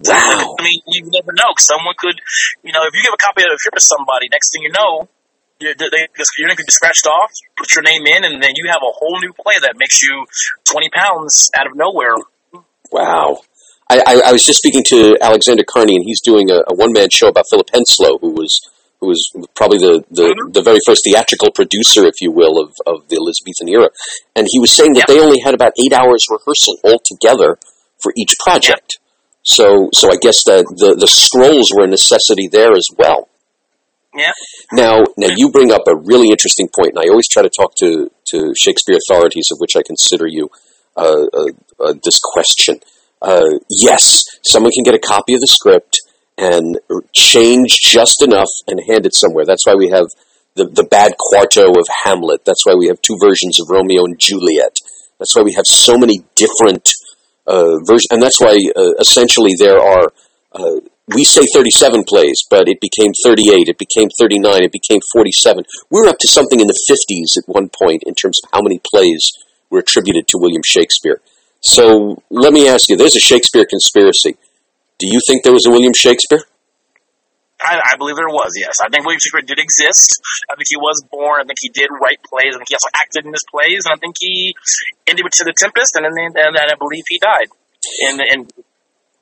Wow. 0.05 0.55
I 0.59 0.63
mean, 0.63 0.81
you 0.87 1.09
never 1.09 1.33
know. 1.33 1.49
Someone 1.57 1.95
could, 1.97 2.19
you 2.61 2.71
know, 2.73 2.81
if 2.85 2.93
you 2.93 3.01
give 3.01 3.13
a 3.13 3.17
copy 3.17 3.41
of 3.41 3.49
the 3.49 3.57
script 3.57 3.77
to 3.77 3.81
somebody, 3.81 4.29
next 4.29 4.53
thing 4.53 4.61
you 4.61 4.69
know, 4.69 5.09
you- 5.59 5.73
they, 5.77 5.85
they, 5.89 6.07
your 6.39 6.47
name 6.47 6.57
could 6.57 6.65
be 6.67 6.71
scratched 6.71 7.07
off, 7.07 7.31
put 7.57 7.73
your 7.75 7.83
name 7.83 8.05
in, 8.05 8.23
and 8.23 8.41
then 8.41 8.51
you 8.55 8.65
have 8.69 8.81
a 8.81 8.91
whole 8.93 9.19
new 9.19 9.33
play 9.33 9.55
that 9.61 9.73
makes 9.77 10.01
you 10.01 10.25
20 10.71 10.89
pounds 10.93 11.49
out 11.55 11.67
of 11.67 11.75
nowhere. 11.75 12.15
Wow. 12.91 13.41
I, 13.89 13.99
I, 14.05 14.21
I 14.27 14.31
was 14.31 14.43
just 14.43 14.59
speaking 14.59 14.83
to 14.87 15.17
Alexander 15.21 15.63
Carney, 15.67 15.95
and 15.95 16.03
he's 16.03 16.21
doing 16.21 16.51
a, 16.51 16.55
a 16.67 16.75
one 16.75 16.91
man 16.93 17.07
show 17.11 17.27
about 17.27 17.45
Philip 17.49 17.67
Henslowe, 17.73 18.19
who 18.19 18.31
was 18.31 18.59
who 18.99 19.07
was 19.09 19.31
probably 19.53 19.77
the, 19.77 20.03
the, 20.09 20.23
Mhm. 20.33 20.53
the 20.53 20.61
very 20.63 20.79
first 20.83 21.01
theatrical 21.05 21.51
producer, 21.51 22.03
if 22.05 22.15
you 22.19 22.31
will, 22.31 22.57
of, 22.59 22.73
of 22.87 23.07
the 23.09 23.15
Elizabethan 23.17 23.69
era. 23.69 23.89
And 24.35 24.47
he 24.49 24.57
was 24.59 24.71
saying 24.73 24.93
that 24.93 25.05
Yep. 25.07 25.07
they 25.07 25.19
only 25.21 25.39
had 25.39 25.53
about 25.53 25.73
eight 25.79 25.93
hours 25.93 26.25
rehearsal 26.31 26.79
altogether 26.83 27.59
for 28.01 28.11
each 28.17 28.33
project. 28.43 28.97
So 29.43 29.89
so 29.93 30.09
I 30.11 30.17
guess 30.19 30.43
that 30.45 30.65
the, 30.81 30.95
the 30.97 31.05
scrolls 31.07 31.69
were 31.77 31.83
a 31.85 31.87
necessity 31.87 32.47
there 32.51 32.73
as 32.73 32.87
well. 32.97 33.29
Yeah. 34.15 34.31
Now, 34.71 35.03
now 35.17 35.27
you 35.35 35.51
bring 35.51 35.71
up 35.71 35.83
a 35.87 35.95
really 35.95 36.29
interesting 36.29 36.69
point, 36.75 36.91
and 36.95 36.99
I 36.99 37.09
always 37.09 37.27
try 37.27 37.43
to 37.43 37.49
talk 37.49 37.73
to, 37.79 38.09
to 38.31 38.53
Shakespeare 38.57 38.97
authorities, 38.97 39.47
of 39.51 39.59
which 39.59 39.75
I 39.75 39.81
consider 39.85 40.27
you, 40.27 40.49
uh, 40.95 41.25
uh, 41.33 41.45
uh, 41.79 41.93
this 42.03 42.19
question. 42.21 42.79
Uh, 43.21 43.59
yes, 43.69 44.23
someone 44.43 44.71
can 44.71 44.83
get 44.83 44.95
a 44.95 44.99
copy 44.99 45.33
of 45.33 45.41
the 45.41 45.47
script 45.47 45.99
and 46.37 46.79
change 47.13 47.79
just 47.81 48.21
enough 48.23 48.49
and 48.67 48.79
hand 48.87 49.05
it 49.05 49.15
somewhere. 49.15 49.45
That's 49.45 49.65
why 49.65 49.75
we 49.75 49.89
have 49.89 50.07
the, 50.55 50.65
the 50.65 50.83
bad 50.83 51.13
quarto 51.17 51.69
of 51.69 51.87
Hamlet. 52.03 52.45
That's 52.45 52.65
why 52.65 52.75
we 52.75 52.87
have 52.87 53.01
two 53.01 53.17
versions 53.21 53.59
of 53.59 53.69
Romeo 53.69 54.05
and 54.05 54.19
Juliet. 54.19 54.75
That's 55.19 55.35
why 55.35 55.43
we 55.43 55.53
have 55.53 55.65
so 55.65 55.97
many 55.97 56.23
different 56.35 56.89
uh, 57.47 57.77
versions, 57.85 58.07
and 58.11 58.21
that's 58.21 58.39
why 58.39 58.59
uh, 58.75 58.93
essentially 58.99 59.53
there 59.57 59.79
are 59.79 60.13
uh, 60.53 60.79
we 61.15 61.23
say 61.23 61.45
37 61.53 62.03
plays, 62.07 62.43
but 62.49 62.67
it 62.67 62.81
became 62.81 63.11
38, 63.23 63.69
it 63.69 63.77
became 63.77 64.09
39, 64.19 64.63
it 64.63 64.71
became 64.71 64.99
47. 65.13 65.63
We 65.89 66.01
were 66.01 66.07
up 66.07 66.19
to 66.19 66.27
something 66.27 66.59
in 66.59 66.67
the 66.67 66.79
50s 66.89 67.39
at 67.39 67.47
one 67.47 67.69
point 67.69 68.03
in 68.05 68.13
terms 68.13 68.39
of 68.43 68.51
how 68.51 68.61
many 68.61 68.81
plays 68.83 69.23
were 69.69 69.79
attributed 69.79 70.27
to 70.27 70.37
William 70.37 70.63
Shakespeare. 70.65 71.21
So 71.61 72.21
let 72.29 72.53
me 72.53 72.67
ask 72.67 72.89
you 72.89 72.97
there's 72.97 73.15
a 73.15 73.23
Shakespeare 73.23 73.65
conspiracy. 73.65 74.37
Do 74.99 75.07
you 75.07 75.19
think 75.27 75.43
there 75.43 75.53
was 75.53 75.65
a 75.65 75.71
William 75.71 75.93
Shakespeare? 75.93 76.43
I, 77.57 77.81
I 77.81 77.97
believe 77.97 78.15
there 78.15 78.29
was, 78.29 78.53
yes. 78.53 78.75
I 78.83 78.89
think 78.89 79.05
William 79.05 79.19
Shakespeare 79.19 79.41
did 79.41 79.57
exist. 79.57 80.21
I 80.49 80.55
think 80.55 80.67
he 80.69 80.77
was 80.77 81.01
born. 81.09 81.41
I 81.41 81.45
think 81.45 81.57
he 81.59 81.69
did 81.69 81.89
write 81.89 82.21
plays. 82.21 82.53
I 82.53 82.61
think 82.61 82.69
he 82.69 82.75
also 82.75 82.93
acted 82.93 83.25
in 83.25 83.33
his 83.33 83.45
plays. 83.49 83.81
And 83.85 83.95
I 83.95 83.97
think 83.97 84.15
he 84.19 84.53
ended 85.07 85.23
with 85.25 85.33
To 85.41 85.43
the 85.43 85.55
Tempest, 85.57 85.95
and 85.95 86.05
then 86.05 86.13
and, 86.13 86.53
and 86.53 86.69
I 86.69 86.77
believe 86.77 87.03
he 87.07 87.17
died. 87.17 87.49
And, 88.05 88.21
and 88.21 88.41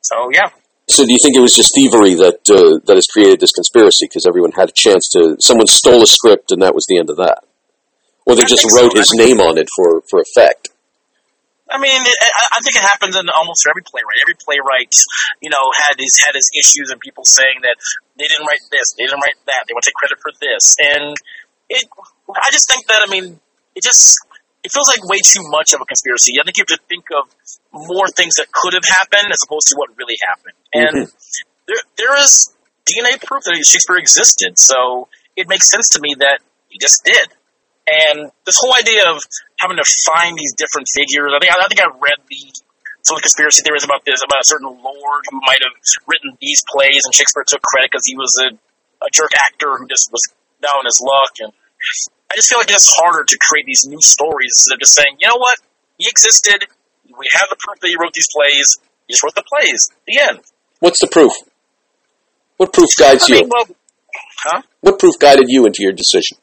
so, 0.01 0.29
yeah. 0.33 0.51
So 0.87 1.05
do 1.05 1.11
you 1.11 1.17
think 1.21 1.35
it 1.35 1.41
was 1.41 1.55
just 1.55 1.73
thievery 1.73 2.13
that 2.15 2.45
uh, 2.45 2.77
that 2.85 2.95
has 2.95 3.07
created 3.09 3.39
this 3.39 3.51
conspiracy 3.51 4.05
because 4.05 4.25
everyone 4.27 4.51
had 4.51 4.69
a 4.69 4.75
chance 4.75 5.09
to 5.17 5.35
someone 5.39 5.65
stole 5.67 6.03
a 6.03 6.07
script 6.07 6.51
and 6.51 6.61
that 6.61 6.75
was 6.75 6.85
the 6.85 6.99
end 6.99 7.09
of 7.09 7.17
that, 7.17 7.41
or 8.25 8.35
they 8.35 8.45
I 8.45 8.49
just 8.49 8.61
think 8.61 8.71
so. 8.71 8.81
wrote 8.85 8.97
his 8.97 9.09
name 9.17 9.41
on 9.41 9.57
it 9.57 9.67
for 9.75 10.01
for 10.05 10.21
effect? 10.21 10.69
I 11.65 11.81
mean, 11.81 11.97
it, 11.97 12.17
I, 12.21 12.43
I 12.53 12.59
think 12.61 12.77
it 12.77 12.85
happens 12.85 13.17
in 13.17 13.25
almost 13.33 13.65
every 13.65 13.81
playwright. 13.81 14.21
Every 14.21 14.37
playwright, 14.37 14.93
you 15.41 15.49
know, 15.49 15.73
had 15.73 15.97
his 15.97 16.13
had 16.21 16.37
his 16.37 16.45
issues 16.53 16.93
and 16.93 17.01
people 17.01 17.25
saying 17.25 17.65
that 17.65 17.81
they 18.21 18.29
didn't 18.29 18.45
write 18.45 18.61
this, 18.69 18.93
they 18.93 19.09
didn't 19.09 19.25
write 19.25 19.41
that, 19.49 19.65
they 19.65 19.73
want 19.73 19.83
to 19.83 19.89
take 19.89 19.97
credit 19.97 20.21
for 20.21 20.31
this, 20.37 20.77
and 20.77 21.17
it. 21.69 21.89
I 22.29 22.49
just 22.53 22.69
think 22.69 22.85
that 22.87 23.01
I 23.01 23.09
mean, 23.09 23.39
it 23.73 23.81
just 23.81 24.21
it 24.65 24.73
feels 24.73 24.89
like 24.89 25.05
way 25.05 25.21
too 25.21 25.45
much 25.53 25.77
of 25.77 25.79
a 25.79 25.85
conspiracy. 25.85 26.41
I 26.41 26.43
think 26.43 26.57
you 26.57 26.65
have 26.65 26.73
to 26.73 26.81
think 26.89 27.05
of 27.13 27.29
more 27.69 28.09
things 28.09 28.41
that 28.41 28.49
could 28.49 28.73
have 28.73 28.87
happened 28.89 29.29
as 29.29 29.37
opposed 29.45 29.69
to 29.69 29.77
what 29.77 29.93
really 29.93 30.17
happened, 30.25 30.57
mm-hmm. 30.73 30.81
and 30.81 30.95
there 31.69 31.81
there 32.01 32.15
is 32.17 32.49
DNA 32.89 33.21
proof 33.21 33.45
that 33.45 33.53
Shakespeare 33.61 34.01
existed, 34.01 34.57
so 34.57 35.07
it 35.37 35.45
makes 35.45 35.69
sense 35.69 35.89
to 35.93 35.99
me 36.01 36.17
that 36.17 36.41
he 36.69 36.81
just 36.81 37.05
did. 37.05 37.29
And 37.85 38.33
this 38.49 38.57
whole 38.57 38.73
idea 38.73 39.05
of 39.05 39.21
having 39.61 39.77
to 39.77 39.85
find 40.09 40.33
these 40.33 40.57
different 40.57 40.89
figures, 40.89 41.29
I 41.29 41.37
think 41.37 41.53
I 41.53 41.69
think 41.69 41.81
I 41.85 41.93
read 41.93 42.25
the 42.25 42.41
some 43.05 43.13
of 43.13 43.21
the 43.21 43.29
conspiracy 43.29 43.61
theories 43.61 43.85
about 43.85 44.01
this 44.01 44.25
about 44.25 44.41
a 44.41 44.49
certain 44.49 44.73
lord 44.81 45.21
who 45.29 45.37
might 45.45 45.61
have 45.61 45.77
written 46.09 46.33
these 46.41 46.65
plays, 46.73 47.05
and 47.05 47.13
Shakespeare 47.13 47.45
took 47.45 47.61
credit 47.61 47.93
because 47.93 48.05
he 48.09 48.17
was 48.17 48.33
a, 48.41 48.57
a 49.05 49.09
jerk 49.13 49.29
actor 49.45 49.77
who 49.77 49.85
just 49.85 50.09
was 50.09 50.25
down 50.57 50.81
on 50.81 50.89
his 50.89 50.97
luck. 51.05 51.33
And 51.37 51.53
I 52.31 52.35
just 52.35 52.49
feel 52.49 52.59
like 52.59 52.71
it's 52.71 52.91
harder 52.97 53.23
to 53.23 53.37
create 53.49 53.65
these 53.65 53.85
new 53.87 54.01
stories 54.01 54.53
instead 54.57 54.75
of 54.75 54.79
just 54.79 54.95
saying, 54.95 55.17
you 55.19 55.27
know 55.27 55.37
what, 55.37 55.59
he 55.97 56.07
existed. 56.09 56.67
We 57.05 57.27
have 57.33 57.47
the 57.49 57.55
proof 57.59 57.79
that 57.79 57.87
he 57.87 57.95
wrote 57.99 58.13
these 58.13 58.27
plays. 58.33 58.77
He 59.07 59.13
just 59.13 59.23
wrote 59.23 59.35
the 59.35 59.43
plays. 59.43 59.89
The 60.07 60.19
end. 60.19 60.39
What's 60.79 60.99
the 60.99 61.07
proof? 61.07 61.31
What 62.57 62.73
proof 62.73 62.89
guides 62.97 63.29
I 63.29 63.35
you? 63.35 63.47
well, 63.49 63.65
huh? 64.43 64.61
What 64.81 64.99
proof 64.99 65.17
guided 65.19 65.45
you 65.47 65.65
into 65.65 65.83
your 65.83 65.93
decision? 65.93 66.37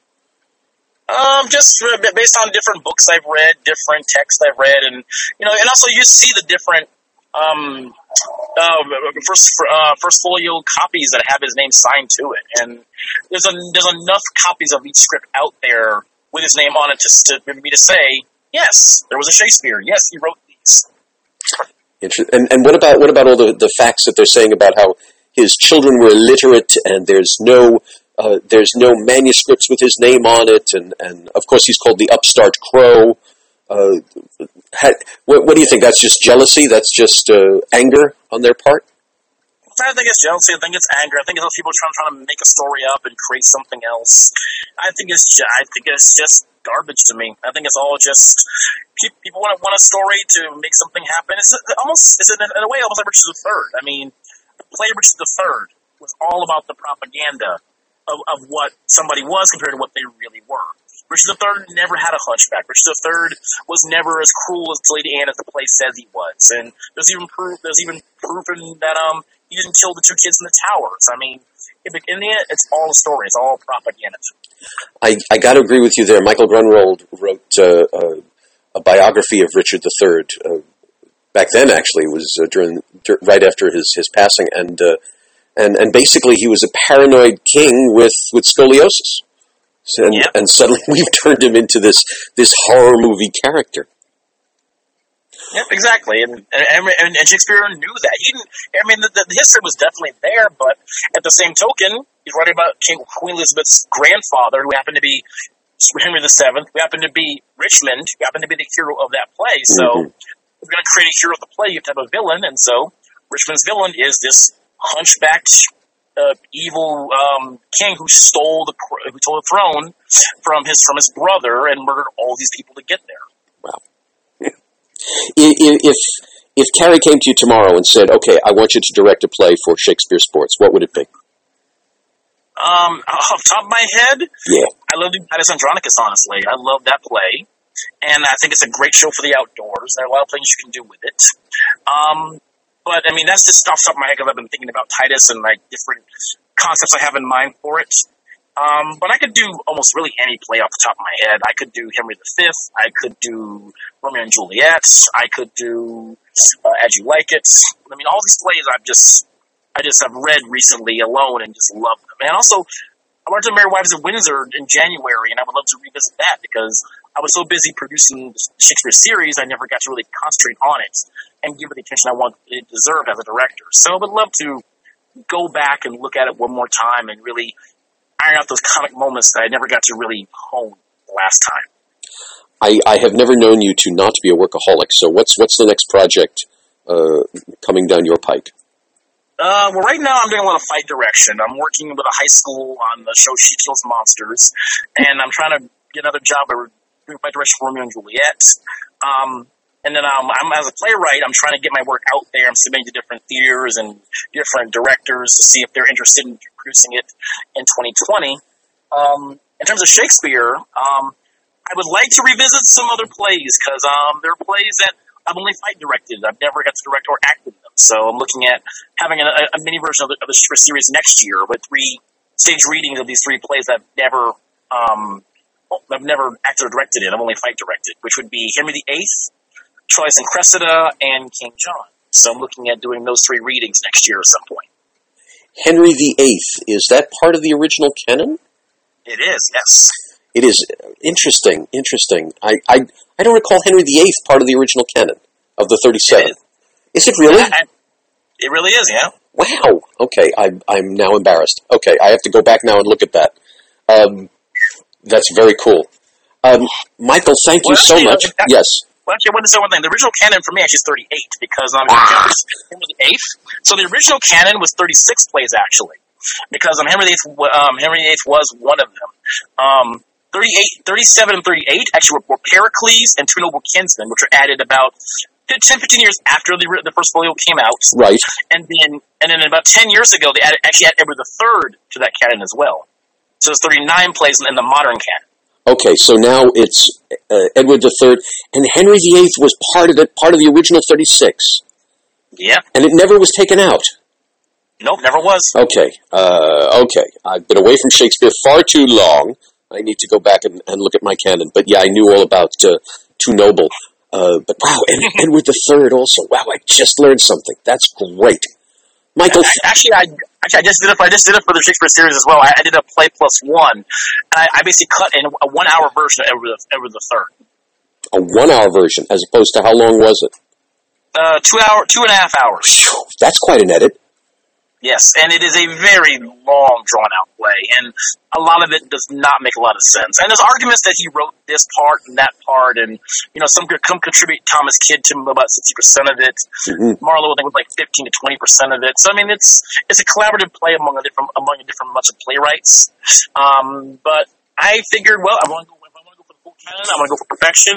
Um, 1.09 1.49
just 1.51 1.77
based 2.15 2.37
on 2.41 2.53
different 2.53 2.85
books 2.85 3.07
I've 3.11 3.27
read, 3.27 3.57
different 3.65 4.07
texts 4.09 4.41
I've 4.49 4.59
read, 4.59 4.79
and 4.85 5.05
you 5.39 5.45
know, 5.45 5.53
and 5.53 5.69
also 5.69 5.89
you 5.91 6.05
see 6.05 6.31
the 6.35 6.47
different 6.47 6.89
um, 7.35 7.93
uh, 8.59 8.83
first 9.27 9.51
uh, 9.71 9.95
first 10.01 10.21
folio 10.23 10.63
copies 10.81 11.09
that 11.13 11.23
have 11.29 11.41
his 11.41 11.55
name 11.57 11.71
signed 11.71 12.11
to 12.21 12.33
it, 12.33 12.45
and 12.61 12.85
there's 13.31 13.47
a, 13.47 13.53
there's 13.73 13.89
enough 14.03 14.23
copies 14.47 14.73
of 14.73 14.85
each 14.87 14.97
script 14.97 15.27
out 15.35 15.55
there 15.63 16.03
with 16.33 16.43
his 16.43 16.57
name 16.57 16.73
on 16.73 16.91
it 16.91 16.99
just 17.01 17.27
to, 17.27 17.41
for 17.41 17.55
me 17.55 17.71
to 17.71 17.77
say, 17.77 18.25
yes, 18.53 19.05
there 19.11 19.19
was 19.19 19.29
a 19.29 19.33
Shakespeare. 19.33 19.81
Yes, 19.85 20.09
he 20.11 20.19
wrote 20.19 20.39
these. 20.49 20.89
And 22.33 22.49
and 22.51 22.65
what 22.65 22.75
about 22.75 22.99
what 22.99 23.11
about 23.11 23.29
all 23.29 23.37
the, 23.37 23.55
the 23.55 23.71
facts 23.79 24.05
that 24.05 24.15
they're 24.17 24.27
saying 24.27 24.53
about 24.53 24.73
how 24.77 24.97
his 25.33 25.57
children 25.57 25.99
were 26.01 26.11
illiterate 26.11 26.73
and 26.85 27.07
there's 27.07 27.37
no 27.41 27.81
uh, 28.19 28.41
there's 28.49 28.73
no 28.77 28.91
manuscripts 28.95 29.71
with 29.71 29.79
his 29.81 29.97
name 30.01 30.27
on 30.27 30.49
it 30.49 30.71
and, 30.73 30.95
and 31.01 31.29
of 31.35 31.47
course 31.47 31.65
he's 31.65 31.79
called 31.79 31.99
the 31.99 32.11
upstart 32.11 32.55
crow. 32.61 33.17
Uh, 33.73 34.47
ha- 34.77 35.01
what, 35.25 35.45
what 35.47 35.55
do 35.57 35.61
you 35.61 35.67
think? 35.69 35.83
That's 35.83 36.01
just 36.01 36.21
jealousy. 36.21 36.67
That's 36.69 36.91
just 36.93 37.31
uh, 37.31 37.61
anger 37.73 38.15
on 38.31 38.43
their 38.43 38.55
part. 38.55 38.85
I 39.81 39.91
think 39.97 40.05
it's 40.07 40.21
jealousy. 40.23 40.53
I 40.55 40.61
think 40.61 40.77
it's 40.77 40.87
anger. 41.03 41.17
I 41.17 41.25
think 41.25 41.41
it's 41.41 41.47
those 41.49 41.57
people 41.57 41.73
trying, 41.75 41.95
trying 41.97 42.15
to 42.21 42.25
make 42.29 42.39
a 42.45 42.47
story 42.47 42.85
up 42.93 43.03
and 43.09 43.17
create 43.17 43.43
something 43.43 43.81
else. 43.83 44.31
I 44.79 44.93
think 44.95 45.09
it's 45.11 45.25
I 45.41 45.65
think 45.73 45.89
it's 45.89 46.13
just 46.15 46.47
garbage 46.63 47.03
to 47.11 47.17
me. 47.17 47.35
I 47.43 47.51
think 47.51 47.65
it's 47.67 47.75
all 47.75 47.97
just 47.99 48.45
people 49.25 49.41
want 49.41 49.59
want 49.65 49.75
a 49.75 49.83
story 49.83 50.21
to 50.39 50.55
make 50.61 50.77
something 50.77 51.03
happen. 51.19 51.41
It's 51.41 51.57
almost 51.81 52.21
it's 52.21 52.31
in, 52.31 52.39
a- 52.39 52.53
in 52.53 52.63
a 52.63 52.71
way 52.71 52.79
almost 52.85 53.01
like 53.01 53.09
Richard 53.11 53.33
III. 53.33 53.81
I 53.81 53.83
mean, 53.83 54.07
the 54.61 54.65
play 54.77 54.93
Richard 54.93 55.19
III 55.25 55.73
was 56.05 56.13
all 56.21 56.45
about 56.45 56.69
the 56.69 56.77
propaganda 56.77 57.59
of, 58.07 58.19
of 58.29 58.39
what 58.53 58.77
somebody 58.87 59.25
was 59.25 59.51
compared 59.51 59.73
to 59.73 59.81
what 59.81 59.97
they 59.97 60.05
really 60.21 60.45
were. 60.47 60.69
Richard 61.13 61.37
III 61.37 61.77
never 61.77 62.01
had 62.01 62.17
a 62.17 62.23
hunchback. 62.25 62.65
Richard 62.65 62.97
III 62.97 63.37
was 63.69 63.85
never 63.85 64.17
as 64.25 64.33
cruel 64.33 64.73
as 64.73 64.81
Lady 64.89 65.21
Anne 65.21 65.29
as 65.29 65.37
the 65.37 65.45
play 65.45 65.69
says 65.69 65.93
he 66.01 66.09
was. 66.17 66.41
And 66.57 66.73
there's 66.97 67.13
even 67.13 67.29
proof. 67.29 67.61
There's 67.61 67.81
even 67.85 68.01
proof 68.17 68.49
in 68.57 68.81
that 68.81 68.97
um 68.97 69.21
he 69.53 69.61
didn't 69.61 69.77
kill 69.77 69.93
the 69.93 70.01
two 70.01 70.17
kids 70.17 70.41
in 70.41 70.49
the 70.49 70.57
towers. 70.73 71.05
I 71.13 71.21
mean, 71.21 71.45
in 71.85 71.93
the 71.93 72.31
end, 72.33 72.47
it's 72.49 72.65
all 72.73 72.89
a 72.91 72.95
story. 72.95 73.27
It's 73.27 73.37
all 73.37 73.61
propaganda. 73.61 74.17
I, 75.03 75.17
I 75.31 75.39
got 75.39 75.55
to 75.55 75.61
agree 75.61 75.81
with 75.81 75.99
you 75.99 76.07
there. 76.07 76.23
Michael 76.23 76.47
Grunwald 76.47 77.05
wrote 77.13 77.45
uh, 77.59 77.85
uh, 77.93 78.23
a 78.75 78.81
biography 78.81 79.41
of 79.43 79.51
Richard 79.55 79.83
III, 79.85 80.25
uh, 80.45 80.63
back 81.33 81.49
then. 81.53 81.71
Actually, 81.71 82.07
was 82.07 82.33
uh, 82.41 82.47
during 82.51 82.81
dur- 83.05 83.19
right 83.23 83.43
after 83.43 83.71
his 83.71 83.93
his 83.95 84.09
passing, 84.15 84.47
and 84.53 84.81
uh, 84.81 84.97
and 85.57 85.77
and 85.77 85.93
basically 85.93 86.37
he 86.37 86.49
was 86.49 86.63
a 86.63 86.69
paranoid 86.87 87.41
king 87.45 87.93
with 87.95 88.15
with 88.33 88.45
scoliosis, 88.45 89.23
and, 89.99 90.15
Yep. 90.15 90.31
and 90.35 90.49
suddenly 90.49 90.81
we've 90.89 91.11
turned 91.23 91.43
him 91.43 91.57
into 91.57 91.81
this 91.81 92.03
this 92.37 92.53
horror 92.67 92.97
movie 92.99 93.31
character. 93.45 93.89
Yep, 95.53 95.67
exactly. 95.71 96.23
And, 96.23 96.33
and, 96.49 96.83
and, 96.97 97.13
and 97.13 97.25
Shakespeare 97.29 97.61
knew 97.77 97.93
that. 97.93 98.15
He 98.25 98.33
didn't, 98.33 98.49
I 98.73 98.85
mean, 98.89 99.01
the, 99.05 99.11
the, 99.13 99.21
the 99.29 99.37
history 99.37 99.61
was 99.61 99.77
definitely 99.77 100.17
there, 100.25 100.49
but 100.49 100.81
at 101.13 101.21
the 101.21 101.35
same 101.35 101.53
token, 101.53 102.09
he's 102.25 102.33
writing 102.33 102.57
about 102.57 102.81
King 102.81 103.05
Queen 103.05 103.37
Elizabeth's 103.37 103.85
grandfather, 103.93 104.65
who 104.65 104.73
happened 104.73 104.97
to 104.97 105.05
be 105.05 105.21
Henry 106.01 106.25
VII, 106.25 106.63
who 106.73 106.79
happened 106.81 107.05
to 107.05 107.13
be 107.13 107.43
Richmond, 107.61 108.01
who 108.01 108.25
happened 108.25 108.49
to 108.49 108.49
be 108.49 108.57
the 108.57 108.65
hero 108.73 108.97
of 108.97 109.13
that 109.13 109.29
play. 109.37 109.61
So, 109.69 109.85
Mhm. 110.09 110.09
if 110.09 110.65
you're 110.65 110.73
going 110.73 110.85
to 110.89 110.93
create 110.95 111.11
a 111.11 111.17
hero 111.21 111.35
of 111.37 111.43
the 111.45 111.53
play, 111.53 111.69
you 111.75 111.85
have 111.85 111.89
to 111.91 111.95
have 112.01 112.05
a 112.07 112.09
villain, 112.09 112.49
and 112.49 112.57
so 112.57 112.95
Richmond's 113.29 113.67
villain 113.69 113.93
is 113.99 114.17
this 114.25 114.57
hunchbacked, 114.81 115.53
uh, 116.17 116.35
evil 116.53 117.09
um, 117.13 117.59
king 117.79 117.97
who 117.99 118.07
stole 118.09 118.65
the 118.67 118.75
who 119.11 119.19
stole 119.23 119.41
the 119.41 119.49
throne 119.49 119.95
from 120.43 120.65
his 120.65 120.83
from 120.85 120.97
his 120.97 121.11
brother 121.15 121.67
and 121.67 121.85
murdered 121.85 122.09
all 122.19 122.37
these 122.39 122.51
people 122.57 122.75
to 122.75 122.83
get 122.83 123.01
there. 123.09 124.53
I- 125.39 125.57
i- 125.59 125.83
If 125.83 125.97
if 126.55 126.67
Carrie 126.77 127.01
came 127.01 127.19
to 127.19 127.31
you 127.31 127.35
tomorrow 127.35 127.75
and 127.77 127.87
said, 127.87 128.11
"Okay, 128.11 128.39
I 128.45 128.53
want 128.53 128.75
you 128.75 128.81
to 128.85 128.93
direct 128.95 129.25
a 129.25 129.29
play 129.29 129.55
for 129.65 129.75
Shakespeare 129.79 130.19
Sports," 130.19 130.57
what 130.59 130.73
would 130.73 130.83
it 130.83 130.93
be? 130.93 131.07
Um, 132.63 133.03
off 133.09 133.43
the 133.43 133.49
top 133.49 133.65
of 133.65 133.71
my 133.71 133.87
head, 133.99 134.29
Yeah. 134.47 134.67
I 134.93 134.95
love 135.01 135.13
Titus 135.31 135.51
Andronicus, 135.51 135.97
honestly. 135.99 136.45
I 136.47 136.55
love 136.55 136.85
that 136.85 137.03
play. 137.03 137.47
And 138.03 138.23
I 138.25 138.35
think 138.41 138.53
it's 138.53 138.63
a 138.63 138.69
great 138.69 138.95
show 138.95 139.11
for 139.11 139.23
the 139.23 139.35
outdoors. 139.35 139.95
There 139.97 140.05
are 140.05 140.09
a 140.09 140.13
lot 140.13 140.23
of 140.23 140.31
things 140.31 140.47
you 140.51 140.65
can 140.65 140.71
do 140.71 140.83
with 140.85 141.01
it. 141.03 141.19
Um, 141.89 142.41
but, 142.85 143.05
I 143.09 143.15
mean, 143.15 143.27
that's 143.27 143.45
just 143.45 143.67
off 143.69 143.79
the 143.83 143.93
top 143.93 143.97
of 143.97 144.01
my 144.01 144.09
head 144.09 144.17
because 144.17 144.31
I've 144.31 144.37
been 144.37 144.49
thinking 144.49 144.69
about 144.69 144.91
Titus 144.91 145.31
and, 145.31 145.43
like, 145.43 145.59
different 145.71 146.05
concepts 146.59 146.95
I 146.95 147.05
have 147.05 147.15
in 147.17 147.27
mind 147.27 147.55
for 147.63 147.81
it. 147.81 147.93
Um, 148.53 148.99
but 149.01 149.11
I 149.11 149.17
could 149.17 149.33
do 149.33 149.49
almost 149.67 149.97
really 149.97 150.13
any 150.21 150.37
play 150.37 150.61
off 150.61 150.69
the 150.69 150.83
top 150.85 150.97
of 151.01 151.01
my 151.01 151.17
head. 151.25 151.41
I 151.49 151.57
could 151.57 151.73
do 151.73 151.89
Henry 151.97 152.17
V. 152.21 152.51
I 152.77 152.93
could 152.93 153.17
do 153.21 153.73
Romeo 154.03 154.23
and 154.23 154.31
Juliet. 154.31 154.85
I 155.15 155.27
could 155.33 155.55
do 155.55 156.19
uh, 156.65 156.85
As 156.85 156.95
You 156.95 157.05
Like 157.05 157.33
It. 157.33 157.49
I 157.91 157.97
mean, 157.97 158.07
all 158.13 158.21
these 158.21 158.37
plays 158.43 158.65
I've 158.69 158.85
just, 158.85 159.27
I 159.75 159.81
just 159.81 160.03
have 160.03 160.13
read 160.13 160.41
recently 160.51 161.01
alone 161.01 161.41
and 161.41 161.55
just 161.55 161.73
love 161.75 161.97
them. 162.05 162.29
And 162.29 162.31
also, 162.37 162.67
I 163.27 163.33
went 163.33 163.45
to 163.45 163.55
Merry 163.55 163.71
Wives 163.71 163.95
of 163.95 164.05
Windsor 164.05 164.45
in 164.53 164.67
January, 164.69 165.31
and 165.31 165.41
I 165.41 165.45
would 165.47 165.55
love 165.55 165.65
to 165.73 165.79
revisit 165.81 166.19
that 166.19 166.43
because 166.43 166.85
I 167.17 167.21
was 167.21 167.33
so 167.35 167.45
busy 167.45 167.73
producing 167.77 168.33
the 168.33 168.41
Shakespeare 168.59 168.93
series, 168.93 169.37
I 169.39 169.45
never 169.45 169.67
got 169.69 169.81
to 169.85 169.91
really 169.91 170.09
concentrate 170.17 170.57
on 170.65 170.81
it 170.81 170.97
and 171.43 171.59
give 171.59 171.69
it 171.71 171.77
the 171.77 171.85
attention 171.85 172.09
I 172.09 172.17
want 172.17 172.37
it 172.47 172.65
deserved 172.69 173.09
as 173.13 173.19
a 173.21 173.25
director. 173.25 173.69
So 173.73 173.93
I 173.93 173.99
would 174.01 174.11
love 174.11 174.33
to 174.41 174.61
go 175.29 175.49
back 175.49 175.85
and 175.85 176.01
look 176.01 176.17
at 176.17 176.29
it 176.29 176.39
one 176.39 176.51
more 176.51 176.69
time 176.69 177.09
and 177.09 177.21
really 177.23 177.55
iron 178.17 178.39
out 178.41 178.49
those 178.49 178.65
comic 178.65 178.97
moments 178.97 179.33
that 179.33 179.45
I 179.45 179.49
never 179.49 179.67
got 179.69 179.83
to 179.93 179.97
really 179.99 180.27
hone 180.33 180.73
last 181.13 181.45
time. 181.45 181.69
I, 182.63 182.79
I 182.87 182.97
have 182.99 183.13
never 183.13 183.37
known 183.37 183.61
you 183.61 183.75
to 183.77 183.91
not 183.91 184.13
be 184.23 184.31
a 184.31 184.37
workaholic. 184.39 184.93
So 184.93 185.11
what's 185.11 185.37
what's 185.37 185.57
the 185.59 185.67
next 185.67 185.91
project 185.91 186.47
uh, 186.87 187.27
coming 187.67 187.87
down 187.87 188.07
your 188.07 188.17
pike? 188.17 188.53
Uh, 189.39 189.75
well, 189.75 189.83
right 189.83 189.99
now 189.99 190.17
I'm 190.23 190.31
doing 190.31 190.43
a 190.43 190.47
lot 190.47 190.57
of 190.57 190.63
fight 190.63 190.87
direction. 190.87 191.39
I'm 191.43 191.59
working 191.59 191.91
with 191.91 191.99
a 191.99 192.15
high 192.15 192.31
school 192.31 192.79
on 192.79 193.03
the 193.03 193.15
show 193.19 193.33
She 193.37 193.57
Kills 193.67 193.83
Monsters, 193.85 194.53
and 194.97 195.21
I'm 195.21 195.31
trying 195.33 195.59
to 195.59 195.69
get 195.93 196.05
another 196.05 196.21
job 196.23 196.47
at 196.49 196.71
fight 197.07 197.33
direction 197.33 197.59
Romeo 197.63 197.83
and 197.83 197.93
Juliet. 197.93 198.41
Um, 199.03 199.47
and 199.83 199.99
then 199.99 200.07
um, 200.07 200.31
I'm 200.31 200.51
as 200.55 200.71
a 200.71 200.75
playwright, 200.79 201.27
I'm 201.27 201.35
trying 201.35 201.59
to 201.59 201.63
get 201.63 201.75
my 201.75 201.83
work 201.83 202.07
out 202.15 202.31
there. 202.31 202.47
I'm 202.47 202.55
submitting 202.55 202.87
to 202.87 202.95
different 202.95 203.27
theaters 203.27 203.77
and 203.83 203.99
different 204.31 204.71
directors 204.71 205.35
to 205.35 205.43
see 205.43 205.67
if 205.67 205.75
they're 205.75 205.91
interested 205.91 206.23
in 206.23 206.39
producing 206.55 206.95
it 206.95 207.11
in 207.59 207.67
2020. 207.67 208.39
Um, 208.95 209.43
in 209.59 209.65
terms 209.67 209.83
of 209.83 209.91
Shakespeare, 209.91 210.55
um, 210.55 211.05
I 211.67 211.75
would 211.75 211.91
like 211.91 212.15
to 212.15 212.23
revisit 212.23 212.63
some 212.63 212.87
other 212.95 213.11
plays 213.11 213.59
because 213.59 213.83
um, 213.83 214.23
there 214.23 214.39
are 214.39 214.43
plays 214.43 214.79
that 214.87 214.95
I've 215.27 215.39
only 215.39 215.55
fight 215.59 215.83
directed. 215.83 216.23
I've 216.23 216.39
never 216.39 216.63
got 216.63 216.75
to 216.79 216.83
direct 216.87 217.07
or 217.11 217.19
act 217.27 217.47
in 217.47 217.55
them. 217.55 217.75
So 217.75 218.07
I'm 218.07 218.19
looking 218.19 218.47
at 218.47 218.63
having 218.99 219.19
a, 219.19 219.27
a 219.27 219.59
mini 219.63 219.83
version 219.83 220.07
of 220.07 220.15
the, 220.15 220.19
of 220.23 220.31
the 220.31 220.35
series 220.35 220.91
next 220.95 221.27
year 221.27 221.43
with 221.47 221.63
three 221.67 221.99
stage 222.37 222.63
readings 222.71 222.99
of 222.99 223.07
these 223.07 223.23
three 223.25 223.39
plays 223.43 223.67
I've 223.71 223.87
never 223.99 224.35
um, 224.71 225.23
I've 225.93 226.03
never 226.03 226.39
acted 226.47 226.67
or 226.67 226.71
directed 226.71 227.03
it. 227.03 227.13
I've 227.13 227.21
only 227.21 227.35
fight 227.35 227.57
directed, 227.57 227.95
which 228.03 228.15
would 228.17 228.31
be 228.31 228.51
Henry 228.57 228.73
VIII, 228.73 229.07
Troilus 229.91 230.19
and 230.19 230.27
Cressida, 230.27 230.91
and 231.01 231.31
King 231.33 231.53
John. 231.59 231.87
So 232.11 232.33
I'm 232.33 232.39
looking 232.39 232.69
at 232.69 232.81
doing 232.81 233.05
those 233.05 233.21
three 233.27 233.41
readings 233.43 233.81
next 233.85 234.09
year 234.09 234.19
at 234.19 234.27
some 234.27 234.43
point. 234.49 234.69
Henry 235.65 235.93
VIII 235.93 236.39
is 236.69 236.87
that 236.91 237.09
part 237.23 237.35
of 237.35 237.43
the 237.43 237.53
original 237.53 237.93
canon? 238.09 238.39
It 239.05 239.21
is, 239.21 239.51
yes. 239.53 239.91
It 240.35 240.45
is 240.45 240.65
interesting. 241.05 241.69
Interesting. 241.73 242.33
I 242.43 242.55
I, 242.69 242.87
I 243.19 243.23
don't 243.23 243.35
recall 243.35 243.61
Henry 243.65 243.83
VIII 243.83 244.11
part 244.27 244.41
of 244.41 244.49
the 244.49 244.55
original 244.55 244.87
canon 244.95 245.17
of 245.59 245.69
the 245.69 245.79
thirty-seven. 245.85 246.33
Is 246.95 247.09
it 247.09 247.15
really? 247.19 247.43
I- 247.43 247.63
it 248.39 248.51
really 248.51 248.71
is, 248.71 248.91
yeah. 248.93 249.11
Wow. 249.35 249.83
Okay, 250.01 250.33
I, 250.37 250.51
I'm 250.69 250.95
now 250.95 251.15
embarrassed. 251.17 251.63
Okay, 251.73 251.97
I 252.03 252.09
have 252.09 252.21
to 252.23 252.31
go 252.31 252.43
back 252.43 252.61
now 252.65 252.75
and 252.77 252.87
look 252.87 253.03
at 253.03 253.13
that. 253.13 253.39
Um, 253.89 254.29
that's 255.05 255.31
very 255.35 255.55
cool. 255.55 255.87
Um, 256.45 256.67
Michael, 256.99 257.35
thank 257.47 257.63
you 257.67 257.75
Well, 257.75 257.83
so 257.83 258.03
much. 258.03 258.25
uh, 258.27 258.45
Yes. 258.49 258.67
Well, 259.07 259.15
actually, 259.15 259.31
I 259.31 259.35
want 259.35 259.47
to 259.47 259.51
say 259.51 259.59
one 259.59 259.71
thing. 259.71 259.83
The 259.83 259.91
original 259.91 260.15
canon 260.23 260.39
for 260.47 260.53
me 260.55 260.63
actually 260.63 260.79
is 260.79 260.87
38 260.87 261.31
because 261.43 261.71
um, 261.75 261.87
Ah. 261.91 262.31
Henry 262.71 262.95
VIII. 263.03 263.19
So 263.67 263.75
the 263.75 263.87
original 263.91 264.19
canon 264.23 264.59
was 264.63 264.71
36 264.79 265.27
plays 265.31 265.51
actually, 265.59 265.99
because 266.55 266.79
um, 266.79 266.87
Henry 266.87 267.07
VIII, 267.11 267.35
um, 267.51 267.79
Henry 267.83 267.99
VIII 268.03 268.23
was 268.27 268.47
one 268.59 268.79
of 268.79 268.87
them. 268.95 269.11
Um, 269.59 269.89
38, 270.33 270.87
37 270.87 271.35
and 271.35 271.45
38 271.45 271.67
actually 271.95 272.23
were, 272.23 272.39
were 272.39 272.43
Pericles 272.51 273.15
and 273.19 273.27
Two 273.27 273.43
Noble 273.43 273.61
Kinsmen, 273.75 274.09
which 274.09 274.23
were 274.23 274.33
added 274.33 274.63
about 274.63 274.95
10, 275.51 275.59
15 275.61 276.01
years 276.01 276.17
after 276.25 276.55
the, 276.57 276.65
the 276.87 276.95
first 276.95 277.13
folio 277.13 277.35
came 277.37 277.59
out, 277.59 277.77
Right. 277.99 278.17
and 278.55 278.65
then 278.65 279.03
and 279.21 279.29
then 279.31 279.43
about 279.45 279.67
10 279.67 279.91
years 279.91 280.15
ago 280.15 280.31
they 280.33 280.41
added, 280.41 280.59
actually 280.65 280.87
added 280.87 281.03
Edward 281.05 281.19
III 281.21 281.77
to 281.93 281.99
that 282.01 282.13
canon 282.23 282.41
as 282.41 282.55
well. 282.57 282.89
So 283.43 283.51
there's 283.51 283.75
39 283.75 284.13
plays 284.15 284.39
in, 284.49 284.55
the 284.55 284.63
modern 284.63 284.95
canon. 285.03 285.27
Okay, 285.67 285.95
so 285.97 286.15
now 286.15 286.45
it's 286.55 286.87
uh, 287.29 287.51
Edward 287.57 287.83
III, 287.83 288.17
and 288.55 288.65
Henry 288.75 288.99
VIII 288.99 289.27
was 289.39 289.57
part 289.75 289.91
of 289.91 289.99
it, 289.99 290.15
part 290.15 290.33
of 290.33 290.39
the 290.39 290.47
original 290.47 290.81
36, 290.89 291.63
Yep. 292.39 292.65
and 292.75 292.85
it 292.85 292.93
never 292.95 293.19
was 293.19 293.33
taken 293.37 293.59
out. 293.59 293.83
Nope, 294.81 295.01
never 295.03 295.19
was. 295.19 295.43
Okay, 295.57 295.91
uh, 296.13 296.83
okay. 296.87 297.07
I've 297.25 297.47
been 297.49 297.59
away 297.59 297.77
from 297.83 297.91
Shakespeare 297.91 298.31
far 298.45 298.63
too 298.63 298.87
long. 298.87 299.35
I 299.73 299.81
need 299.81 299.99
to 299.99 300.09
go 300.09 300.21
back 300.21 300.45
and, 300.45 300.63
and 300.69 300.81
look 300.81 300.95
at 300.95 301.03
my 301.03 301.15
canon. 301.25 301.51
But 301.53 301.65
yeah, 301.67 301.81
I 301.81 301.87
knew 301.89 302.13
all 302.13 302.23
about 302.23 302.51
uh, 302.65 302.79
Two 303.19 303.35
Noble. 303.35 303.69
Uh, 304.13 304.39
but 304.47 304.57
wow, 304.63 304.79
and 304.89 305.03
Edward 305.19 305.47
III 305.49 305.91
also. 305.91 306.23
Wow, 306.31 306.45
I 306.47 306.59
just 306.67 307.01
learned 307.01 307.21
something. 307.21 307.57
That's 307.65 307.93
great. 307.95 308.43
Michael, 309.15 309.43
actually, 309.65 309.93
I 309.93 310.05
actually 310.45 310.59
I 310.59 310.63
just 310.65 310.81
did 310.81 310.91
it. 310.91 310.97
For, 310.97 311.05
I 311.05 311.11
just 311.11 311.27
did 311.27 311.37
it 311.37 311.45
for 311.45 311.53
the 311.53 311.61
Shakespeare 311.63 311.89
series 311.89 312.17
as 312.17 312.25
well. 312.27 312.39
I, 312.41 312.53
I 312.57 312.63
did 312.63 312.75
a 312.75 312.83
play 312.83 313.09
plus 313.13 313.41
one, 313.45 313.77
and 313.85 313.85
I, 314.35 314.47
I 314.55 314.63
basically 314.65 314.89
cut 314.89 315.13
in 315.15 315.27
a 315.27 315.47
one 315.53 315.67
hour 315.69 315.91
version 315.95 316.25
of 316.33 316.41
the- 316.41 316.59
Edward 316.73 316.93
the 316.93 317.01
Third. 317.13 317.29
a 318.13 318.21
one-hour 318.21 318.73
version, 318.73 319.05
as 319.11 319.23
opposed 319.29 319.53
to 319.55 319.63
how 319.63 319.73
long 319.75 319.99
was 320.01 320.17
it? 320.25 320.33
Uh, 321.15 321.39
two 321.45 321.59
hour, 321.61 321.85
two 321.87 322.01
and 322.01 322.11
a 322.11 322.15
half 322.15 322.33
hours. 322.43 322.89
That's 323.21 323.39
quite 323.39 323.61
an 323.61 323.71
edit. 323.71 324.01
Yes, 324.83 325.15
and 325.15 325.31
it 325.31 325.47
is 325.47 325.55
a 325.55 325.67
very 325.79 326.19
long, 326.19 326.77
drawn 326.91 327.13
out 327.15 327.31
play, 327.39 327.55
and 327.79 327.95
a 328.35 328.43
lot 328.43 328.67
of 328.67 328.75
it 328.75 328.91
does 328.91 329.07
not 329.15 329.39
make 329.39 329.55
a 329.55 329.63
lot 329.63 329.79
of 329.79 329.83
sense. 329.87 330.19
And 330.19 330.27
there's 330.27 330.43
arguments 330.43 330.83
that 330.83 330.99
he 330.99 331.07
wrote 331.15 331.39
this 331.47 331.71
part 331.71 332.03
and 332.11 332.19
that 332.19 332.35
part, 332.43 332.83
and 332.83 332.99
you 333.31 333.39
know, 333.39 333.47
some 333.47 333.71
could 333.71 333.79
come 333.87 334.03
contribute 334.03 334.43
Thomas 334.43 334.75
Kyd 334.83 335.07
to 335.07 335.23
about 335.31 335.55
sixty 335.55 335.79
percent 335.79 336.11
of 336.11 336.19
it. 336.19 336.35
Mhm. 336.67 336.99
Marlowe, 336.99 337.31
I 337.31 337.35
think, 337.39 337.47
was 337.47 337.55
like 337.55 337.71
fifteen 337.79 338.11
to 338.11 338.13
twenty 338.19 338.35
percent 338.43 338.75
of 338.75 338.83
it. 338.83 338.99
So 338.99 339.15
I 339.15 339.15
mean, 339.15 339.31
it's 339.31 339.63
it's 339.87 340.03
a 340.03 340.05
collaborative 340.05 340.51
play 340.51 340.75
among 340.75 340.99
a 340.99 341.03
different 341.07 341.31
among 341.39 341.63
a 341.63 341.65
different 341.65 341.95
bunch 341.95 342.11
of 342.11 342.19
playwrights. 342.19 342.91
Um, 343.39 344.03
but 344.03 344.27
I 344.59 344.83
figured, 344.91 345.23
well, 345.23 345.39
I 345.39 345.47
want 345.47 345.63
to 345.63 345.71
go. 345.71 345.79
I 345.79 346.03
want 346.03 346.19
to 346.19 346.19
go 346.19 346.27
for 346.27 346.35
the 346.35 346.43
full 346.43 346.57
canon, 346.59 346.91
I 346.91 346.95
want 346.99 347.07
to 347.07 347.15
go 347.15 347.21
for 347.23 347.31
perfection. 347.31 347.77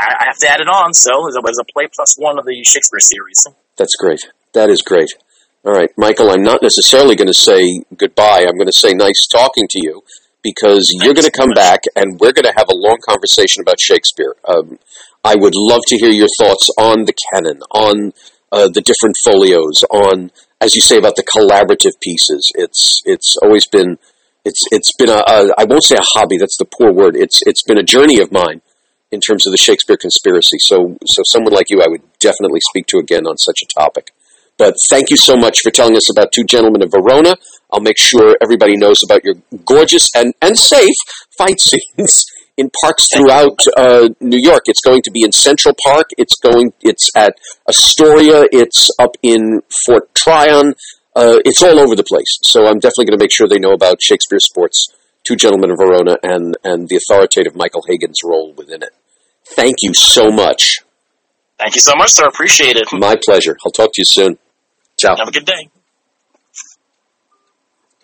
I, 0.00 0.08
I 0.08 0.24
have 0.32 0.40
to 0.40 0.48
add 0.48 0.60
it 0.64 0.72
on. 0.72 0.96
So 0.96 1.12
as 1.28 1.36
a, 1.36 1.44
as 1.44 1.60
a 1.60 1.68
play 1.68 1.84
plus 1.92 2.16
one 2.16 2.38
of 2.40 2.48
the 2.48 2.56
Shakespeare 2.64 3.00
series. 3.00 3.44
That's 3.76 3.94
great. 3.96 4.24
That 4.54 4.70
is 4.70 4.80
great. 4.80 5.12
All 5.66 5.72
right, 5.72 5.90
Michael, 5.96 6.30
I'm 6.30 6.42
not 6.42 6.60
necessarily 6.60 7.16
going 7.16 7.28
to 7.28 7.32
say 7.32 7.82
goodbye. 7.96 8.44
I'm 8.46 8.56
going 8.56 8.66
to 8.66 8.72
say 8.72 8.92
nice 8.92 9.26
talking 9.26 9.66
to 9.70 9.80
you 9.82 10.02
because 10.42 10.90
you're 10.92 11.14
going 11.14 11.24
to 11.24 11.30
come 11.30 11.48
much. 11.48 11.56
back 11.56 11.80
and 11.96 12.20
we're 12.20 12.32
going 12.32 12.44
to 12.44 12.52
have 12.54 12.68
a 12.70 12.76
long 12.76 12.98
conversation 13.08 13.62
about 13.62 13.80
Shakespeare. 13.80 14.34
Um, 14.46 14.78
I 15.24 15.34
would 15.36 15.54
love 15.56 15.80
to 15.86 15.96
hear 15.96 16.10
your 16.10 16.28
thoughts 16.38 16.68
on 16.76 17.06
the 17.06 17.14
canon, 17.32 17.62
on 17.70 18.12
uh, 18.52 18.68
the 18.68 18.82
different 18.82 19.16
folios, 19.24 19.82
on, 19.84 20.32
as 20.60 20.76
you 20.76 20.82
say, 20.82 20.98
about 20.98 21.16
the 21.16 21.24
collaborative 21.24 21.98
pieces. 22.02 22.52
It's 22.54 23.00
it's 23.06 23.34
always 23.42 23.66
been 23.66 23.96
it's 24.44 24.60
it's 24.70 24.92
been 24.98 25.08
a, 25.08 25.24
a 25.26 25.54
I 25.56 25.64
won't 25.64 25.84
say 25.84 25.96
a 25.96 26.04
hobby. 26.12 26.36
That's 26.36 26.58
the 26.58 26.66
poor 26.66 26.92
word. 26.92 27.16
It's 27.16 27.40
it's 27.46 27.62
been 27.62 27.78
a 27.78 27.82
journey 27.82 28.20
of 28.20 28.30
mine 28.30 28.60
in 29.10 29.20
terms 29.20 29.46
of 29.46 29.50
the 29.50 29.56
Shakespeare 29.56 29.96
conspiracy. 29.96 30.58
So, 30.58 30.98
so 31.06 31.22
someone 31.24 31.54
like 31.54 31.70
you, 31.70 31.80
I 31.80 31.88
would 31.88 32.02
definitely 32.18 32.60
speak 32.60 32.86
to 32.88 32.98
again 32.98 33.26
on 33.26 33.38
such 33.38 33.60
a 33.62 33.80
topic. 33.80 34.10
But 34.56 34.74
thank 34.88 35.10
you 35.10 35.16
so 35.16 35.36
much 35.36 35.60
for 35.62 35.70
telling 35.70 35.96
us 35.96 36.10
about 36.10 36.32
Two 36.32 36.44
Gentlemen 36.44 36.82
of 36.82 36.90
Verona. 36.92 37.36
I'll 37.72 37.80
make 37.80 37.98
sure 37.98 38.36
everybody 38.40 38.76
knows 38.76 39.02
about 39.02 39.24
your 39.24 39.34
gorgeous 39.64 40.08
and, 40.14 40.32
and 40.40 40.56
safe 40.56 40.94
fight 41.36 41.60
scenes 41.60 42.26
in 42.56 42.70
parks 42.84 43.08
throughout 43.12 43.58
uh, 43.76 44.10
New 44.20 44.38
York. 44.40 44.62
It's 44.66 44.80
going 44.80 45.02
to 45.02 45.10
be 45.10 45.24
in 45.24 45.32
Central 45.32 45.74
Park. 45.84 46.10
It's 46.16 46.36
going. 46.36 46.72
It's 46.80 47.10
at 47.16 47.36
Astoria. 47.68 48.46
It's 48.52 48.90
up 48.98 49.16
in 49.22 49.62
Fort 49.86 50.14
Tryon. 50.14 50.74
Uh, 51.16 51.38
it's 51.44 51.62
all 51.62 51.78
over 51.80 51.96
the 51.96 52.04
place. 52.04 52.38
So 52.42 52.66
I'm 52.66 52.78
definitely 52.78 53.06
going 53.06 53.18
to 53.18 53.22
make 53.22 53.32
sure 53.32 53.48
they 53.48 53.58
know 53.58 53.72
about 53.72 54.02
Shakespeare 54.02 54.40
Sports, 54.40 54.88
Two 55.24 55.34
Gentlemen 55.34 55.72
of 55.72 55.78
Verona, 55.78 56.16
and 56.22 56.56
and 56.62 56.88
the 56.88 56.96
authoritative 56.96 57.56
Michael 57.56 57.82
Hagins' 57.90 58.22
role 58.24 58.52
within 58.52 58.84
it. 58.84 58.90
Thank 59.56 59.78
you 59.82 59.94
so 59.94 60.30
much. 60.30 60.78
Thank 61.58 61.74
you 61.74 61.80
so 61.80 61.94
much, 61.96 62.10
sir. 62.10 62.26
Appreciate 62.26 62.76
it. 62.76 62.88
My 62.92 63.16
pleasure. 63.24 63.56
I'll 63.64 63.72
talk 63.72 63.92
to 63.94 64.00
you 64.00 64.04
soon. 64.04 64.38
Ciao. 64.98 65.16
Have 65.16 65.28
a 65.28 65.32
good 65.32 65.46
day. 65.46 65.73